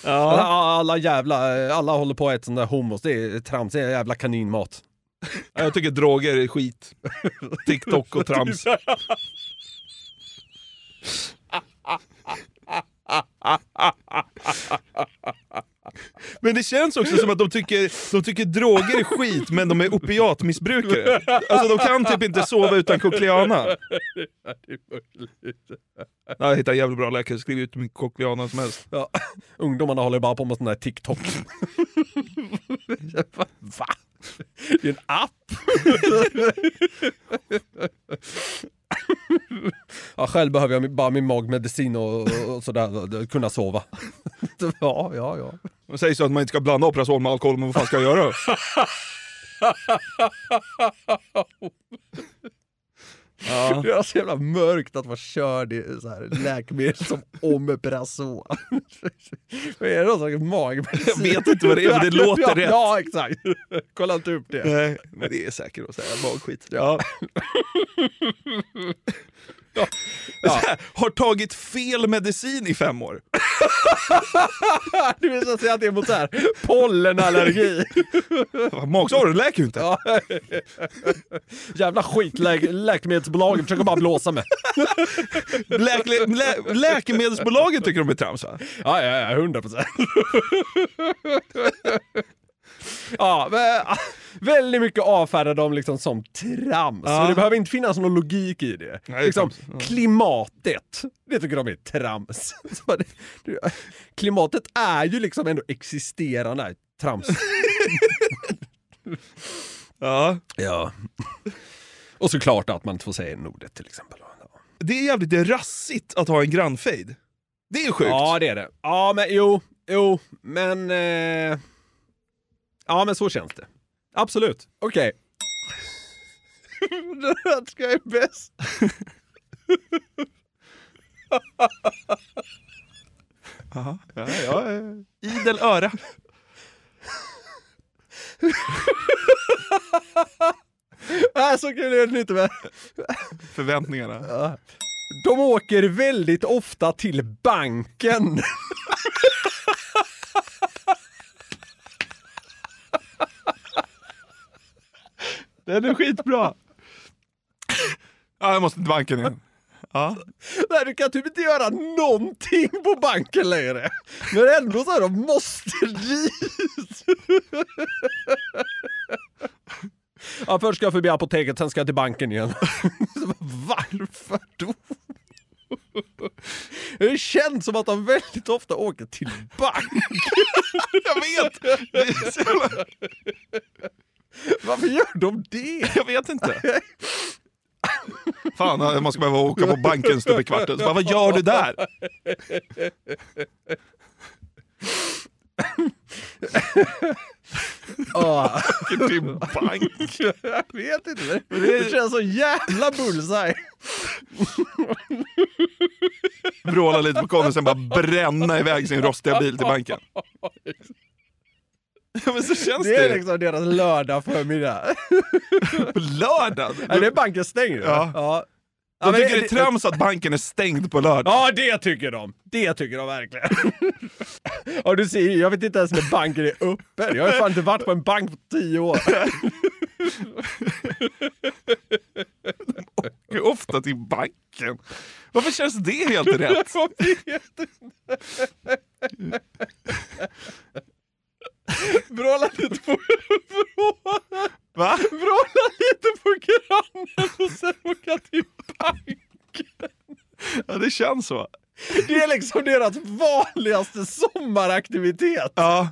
[0.03, 0.41] Ja.
[0.79, 3.01] Alla jävla, alla håller på att äta sån där hummus.
[3.01, 4.81] Det är trams, det är jävla kaninmat.
[5.53, 6.91] Jag tycker droger är skit.
[7.67, 8.63] TikTok och trams.
[16.43, 19.81] Men det känns också som att de tycker, de tycker droger är skit, men de
[19.81, 21.19] är opiatmissbrukare.
[21.49, 23.65] Alltså de kan typ inte sova utan Cochleana.
[26.27, 28.87] Ja, jag hittade en jävligt bra läkare, skriv ut hur mycket Cochleana som helst.
[28.89, 29.09] Ja.
[29.57, 31.19] Ungdomarna håller bara på med sån där TikTok.
[33.59, 33.85] Va?
[34.81, 35.31] Det är en app!
[40.15, 43.83] ja, själv behöver jag bara min magmedicin och, och sådär, och kunna sova.
[44.79, 45.53] ja, ja, ja.
[45.87, 48.01] Man säger så att man inte ska blanda Operazol med alkohol, men vad fan ska
[48.01, 48.33] jag göra?
[53.49, 53.81] Ja.
[53.83, 58.45] Det är så jävla mörkt att vara körd i så här läkemedel som Omeprazol.
[59.79, 60.17] vad är det då?
[60.17, 61.13] Slags magmedicin?
[61.15, 62.69] Jag vet inte vad det är, men det låter ja, rätt.
[62.69, 63.35] Ja, exakt.
[63.93, 64.63] Kolla inte upp det.
[64.65, 66.67] Nej, men det är säkert att säga magskit.
[66.71, 66.99] Ja.
[69.73, 69.87] Ja.
[70.41, 70.61] Ja.
[70.93, 73.21] Har tagit fel medicin i fem år.
[75.19, 76.29] Du vill så säga att det är mot så här
[76.61, 77.83] pollenallergi.
[78.87, 79.79] Magsår läker ju inte.
[79.79, 79.97] Ja.
[81.75, 84.43] Jävla skit lä- läkemedelsbolagen försöker bara blåsa med.
[85.67, 88.57] Läkle, lä, läkemedelsbolagen tycker de är trams va?
[88.83, 89.87] Ja, ja, ja, hundra procent.
[93.17, 93.81] Ja, men,
[94.45, 97.03] väldigt mycket avfärdar de liksom som trams.
[97.05, 97.27] Ja.
[97.27, 98.99] Det behöver inte finnas någon logik i det.
[99.07, 99.51] Nej, liksom.
[99.71, 99.79] Ja.
[99.79, 102.53] Klimatet, det tycker de är trams.
[104.15, 106.63] Klimatet är ju liksom ändå existerande.
[106.63, 107.27] Nej, Trams.
[109.99, 110.37] Ja.
[110.55, 110.91] ja.
[112.17, 114.19] Och såklart att man inte får säga ordet till exempel.
[114.79, 117.15] Det är jävligt rassigt att ha en grannfejd.
[117.69, 118.09] Det är sjukt.
[118.09, 118.69] Ja, det är det.
[118.81, 120.91] Ja, men jo, jo, men...
[120.91, 121.59] Eh...
[122.87, 123.65] Ja, men så känns det.
[124.13, 124.67] Absolut.
[124.79, 125.11] Okej.
[127.45, 128.53] Här ska är bäst.
[133.75, 134.81] Aha, ja, ja, eh,
[135.21, 135.91] idel öra.
[141.35, 142.49] Nej, så kul är det inte med.
[143.53, 144.25] Förväntningarna.
[144.27, 144.57] Ja.
[145.25, 148.41] De åker väldigt ofta till banken.
[155.65, 156.53] Den är skitbra.
[158.39, 159.41] Ja, jag måste till banken igen.
[159.91, 160.17] Ja.
[160.69, 163.89] Nej, du kan typ inte göra någonting på banken längre.
[164.33, 167.03] Men ändå så här, de måste dit.
[170.47, 172.53] Ja, först ska jag förbi apoteket, sen ska jag till banken igen.
[173.67, 174.73] Varför då?
[176.97, 179.91] Det känns som att de väldigt ofta åker till bank.
[181.05, 181.61] Jag vet!
[181.91, 182.85] Det är så jävla...
[184.63, 185.89] Varför gör de det?
[185.95, 186.61] Jag vet inte.
[188.57, 190.77] Fan, jag måste behöva åka på banken stup i kvarten.
[190.77, 191.75] Så bara, vad gör du där?
[198.15, 198.45] Åh.
[198.81, 199.83] Åker till bank.
[200.41, 203.53] Jag vet inte, det känns så jävla bullseye.
[206.63, 209.99] Vråla lite på och sen bara bränna iväg sin rostiga bil till banken.
[212.25, 213.09] Ja men så känns Det det.
[213.09, 214.85] är liksom deras lördag förmiddag.
[216.19, 216.75] Lördag?
[216.89, 217.81] Ja, det är banken stängd.
[217.85, 218.11] Ja.
[218.13, 218.45] ja.
[219.03, 221.33] De men tycker det är trams att banken är stängd på lördag.
[221.33, 222.33] Ja, det tycker de.
[222.43, 223.49] Det tycker de verkligen.
[224.85, 227.15] Ja, du ser jag vet inte ens när banken är öppen.
[227.17, 228.99] Jag har fan inte varit på en bank på tio år.
[233.29, 234.77] Åker ofta till banken.
[235.31, 236.67] Varför känns det helt rätt?
[242.09, 242.91] Vråla lite på...
[242.91, 244.19] Vråla,
[244.75, 244.97] Va?
[245.11, 248.43] vråla lite på grannen och sen åka till
[248.79, 249.89] banken.
[250.67, 251.47] Ja, det känns så.
[252.07, 255.51] Det är liksom deras vanligaste sommaraktivitet.
[255.55, 255.87] Ja.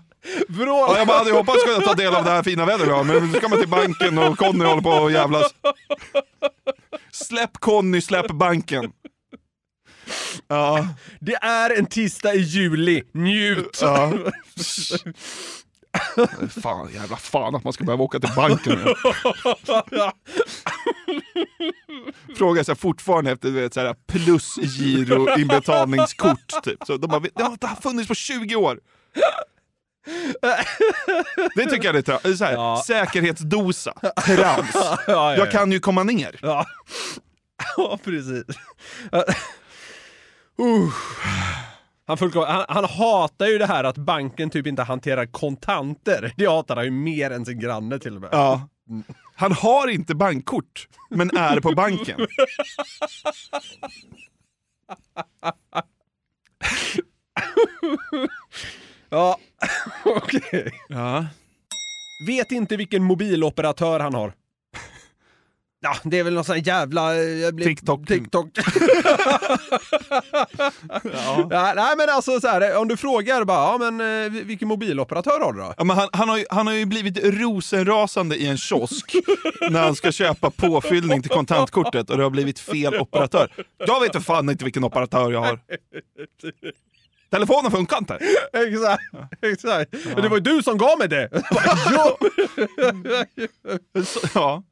[0.48, 0.94] Vråla.
[0.94, 3.04] Ja, jag bara hade hoppats kunna ta del av det här fina vädret vi har,
[3.04, 5.54] men nu ska man till banken och Conny håller på och jävlas.
[7.12, 8.92] Släpp Conny, släpp banken.
[10.48, 10.88] Ja.
[11.20, 13.04] Det är en tisdag i juli.
[13.14, 13.80] Njut!
[13.82, 14.14] Ja.
[16.62, 18.80] Fan, jävla fan att man ska behöva åka till banken.
[22.38, 26.64] Frågar sig fortfarande efter vet, så här plusgiro inbetalningskort.
[26.64, 26.80] Typ.
[26.88, 28.80] Så de bara, det har inte funnits på 20 år.
[31.56, 32.84] Det tycker jag är tra- så här, Ja.
[32.88, 33.94] Säkerhetsdosa,
[34.26, 34.70] trams.
[34.76, 35.36] Ja, ja, ja.
[35.38, 36.40] Jag kan ju komma ner.
[36.42, 36.66] Ja,
[37.78, 38.44] ja precis.
[40.62, 40.94] Uh.
[42.20, 46.34] Han, han, han hatar ju det här att banken typ inte hanterar kontanter.
[46.38, 48.30] Det hatar han ju mer än sin granne till och med.
[48.32, 48.68] Ja.
[49.36, 52.28] Han har inte bankkort, men är på banken.
[59.10, 59.38] Ja,
[60.06, 60.72] okej.
[60.88, 61.26] Ja.
[62.28, 64.34] Vet inte vilken mobiloperatör han har.
[65.84, 67.16] Ja, det är väl någon sån här jävla...
[67.16, 67.66] eh, Jag blir...
[67.66, 68.08] TikTok.
[68.08, 68.48] TikTok.
[71.50, 71.74] ja.
[71.76, 75.54] nej men alltså så här, om du frågar bara, ja men eh, vilken mobiloperatör har
[75.54, 75.74] du då?
[75.78, 79.16] Ja, men han, han, har ju, han har ju blivit rosenrasande i en kiosk
[79.70, 83.52] när han ska köpa påfyllning till kontantkortet och det har blivit fel operatör.
[83.78, 85.60] Jag vet för fan inte vilken operatör jag har.
[87.32, 88.20] Telefonen funkar inte.
[88.54, 89.04] Exakt,
[89.42, 89.94] exakt.
[90.14, 91.30] Men det var ju du som gav mig det!
[94.36, 94.64] ja.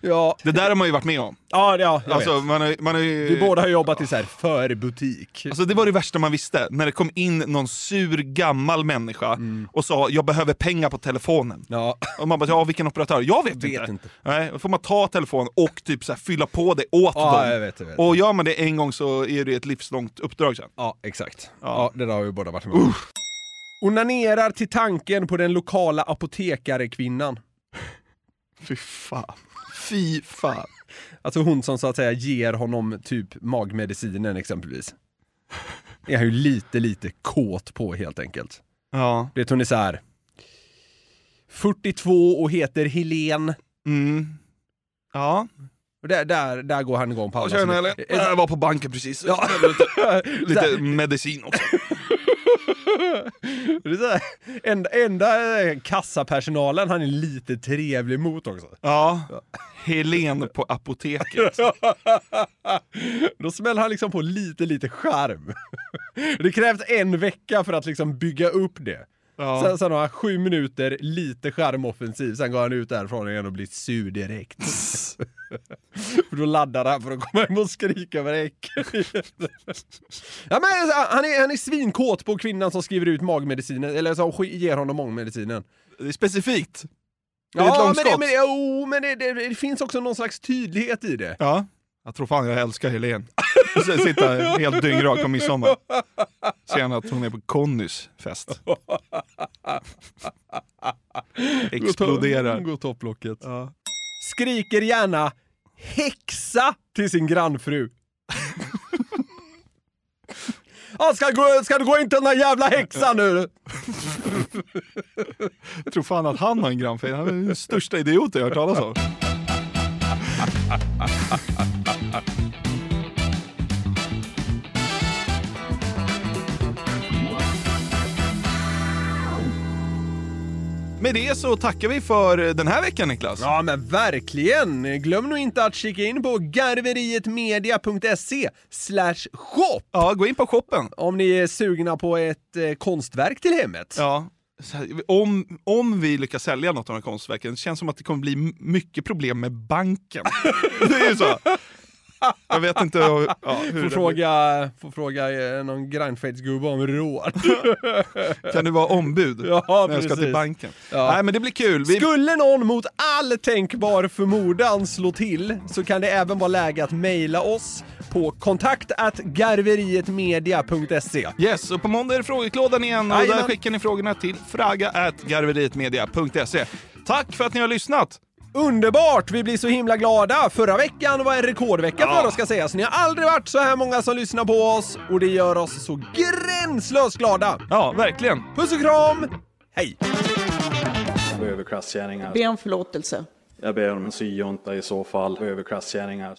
[0.00, 0.36] Ja.
[0.42, 1.36] Det där har man ju varit med om.
[1.48, 2.44] Ja, ja jag Alltså, vet.
[2.44, 3.28] man har, man har ju...
[3.34, 5.46] Vi båda har jobbat i så här förbutik.
[5.46, 9.38] Alltså det var det värsta man visste, när det kom in någon sur gammal människa
[9.72, 11.64] och sa jag behöver pengar på telefonen.
[11.68, 11.98] Ja.
[12.18, 13.22] Och man bara, ja vilken operatör?
[13.22, 13.90] Jag vet, Vet inte.
[13.92, 14.08] inte.
[14.22, 17.40] Nej, då får man ta telefonen och typ så här fylla på det åt Ja,
[17.42, 17.50] dem.
[17.50, 17.98] jag vet, jag vet.
[17.98, 20.68] Och gör man det en gång så är det ett livslångt uppdrag sen.
[20.76, 21.50] Ja, exakt.
[21.60, 21.66] Ja.
[21.66, 22.94] Ja, det där har vi båda varit med om.
[23.82, 27.38] Onanerar till tanken på den lokala apotekarekvinnan.
[28.62, 29.24] Fy fan.
[29.90, 30.66] Fy fan.
[31.22, 34.94] Alltså hon som så att säga ger honom typ magmedicinen exempelvis.
[36.06, 38.62] Är han ju lite, lite kåt på helt enkelt.
[38.92, 39.30] Ja.
[39.34, 40.00] Det hon är så här.
[41.48, 42.10] 42
[42.42, 43.54] och heter Helen.
[43.86, 44.26] Mm.
[45.12, 45.48] Ja.
[46.02, 47.50] Och där, där, där går han igång på alla.
[47.50, 49.24] Tjena som- Ellen, jag var på banken precis.
[49.26, 49.48] Ja.
[50.46, 51.62] Lite medicin också.
[53.82, 54.22] Det är så här,
[54.64, 58.66] enda, enda eh, kassapersonalen han är lite trevlig mot också.
[58.80, 59.22] Ja.
[59.84, 61.56] Helen på apoteket.
[63.38, 65.54] Då smäller han liksom på lite, lite charm.
[66.38, 69.06] Det krävs en vecka för att liksom bygga upp det.
[69.40, 69.62] Ja.
[69.62, 73.52] Sen, sen har han sju minuter, lite charmoffensiv, sen går han ut därifrån igen och
[73.52, 74.62] blir sur direkt.
[76.30, 78.84] För då laddar han för att komma hem och skrika över häcken.
[80.50, 84.32] ja, men, han, är, han är svinkåt på kvinnan som skriver ut magmedicinen, eller som
[84.44, 85.64] ger honom magmedicinen.
[85.98, 86.84] Det är specifikt.
[87.52, 88.12] Det är ett Ja, men, långskott.
[88.12, 91.36] det, men, jo, men det, det, det finns också någon slags tydlighet i det.
[91.38, 91.66] Ja,
[92.04, 93.26] jag tror fan jag älskar Helen.
[94.04, 95.76] Sitta helt dyngrak på midsommar.
[96.72, 98.60] Ser han att hon är på Connys fest.
[101.72, 102.60] Exploderar.
[102.60, 103.38] Gå topplocket.
[104.32, 105.32] Skriker gärna
[105.76, 107.90] häxa till sin grannfru.
[110.98, 113.48] Ja, ska, gå, ska du gå in till den där jävla häxan nu?
[115.84, 117.14] Jag tror fan att han har en grannfejl.
[117.14, 118.94] Han är den största idioten jag har hört talas om.
[131.02, 133.40] Med det så tackar vi för den här veckan Niklas.
[133.40, 135.02] Ja men verkligen!
[135.02, 138.48] Glöm nu inte att kika in på garverietmedia.se
[139.32, 139.80] shop.
[139.92, 140.88] Ja, gå in på shoppen.
[140.96, 143.94] Om ni är sugna på ett eh, konstverk till hemmet.
[143.98, 144.26] Ja.
[145.08, 148.04] Om, om vi lyckas sälja något av de här konstverken, det känns som att det
[148.04, 150.24] kommer bli mycket problem med banken.
[150.88, 151.38] det är ju så.
[152.48, 153.36] Jag vet inte ja,
[153.72, 154.28] hur Får fråga,
[154.80, 157.32] får fråga eh, någon grindfejdsgubbe om råd.
[158.52, 160.70] Kan du vara ombud Ja, när jag ska till banken?
[160.92, 161.10] Ja.
[161.12, 161.84] Nej men det blir kul.
[161.84, 161.96] Vi...
[161.96, 162.86] Skulle någon mot
[163.18, 168.30] all tänkbar förmodan slå till så kan det även vara läge att mejla oss på
[168.30, 168.92] kontakt
[169.24, 171.28] garverietmedia.se.
[171.38, 173.44] Yes, och på måndag är det frågeklådan igen och där Jajamän.
[173.44, 176.64] skickar ni frågorna till fraga.garverietmedia.se.
[177.06, 178.20] Tack för att ni har lyssnat!
[178.54, 179.30] Underbart!
[179.30, 180.50] Vi blir så himla glada!
[180.50, 182.20] Förra veckan var en rekordvecka Ja.
[182.20, 182.74] för oss ska sägas.
[182.74, 185.84] Ni har aldrig varit så här många som lyssnar på oss och det gör oss
[185.84, 187.58] så gränslöst glada.
[187.70, 188.42] Ja, verkligen.
[188.56, 189.26] Puss och kram!
[189.74, 189.96] Hej!
[191.42, 192.32] Överklasskärringar.
[192.34, 193.24] Be om förlåtelse.
[193.62, 195.38] Jag ber om en syjunta i så fall.
[195.42, 196.32] Överklasskärringar.
[196.32, 196.38] Ett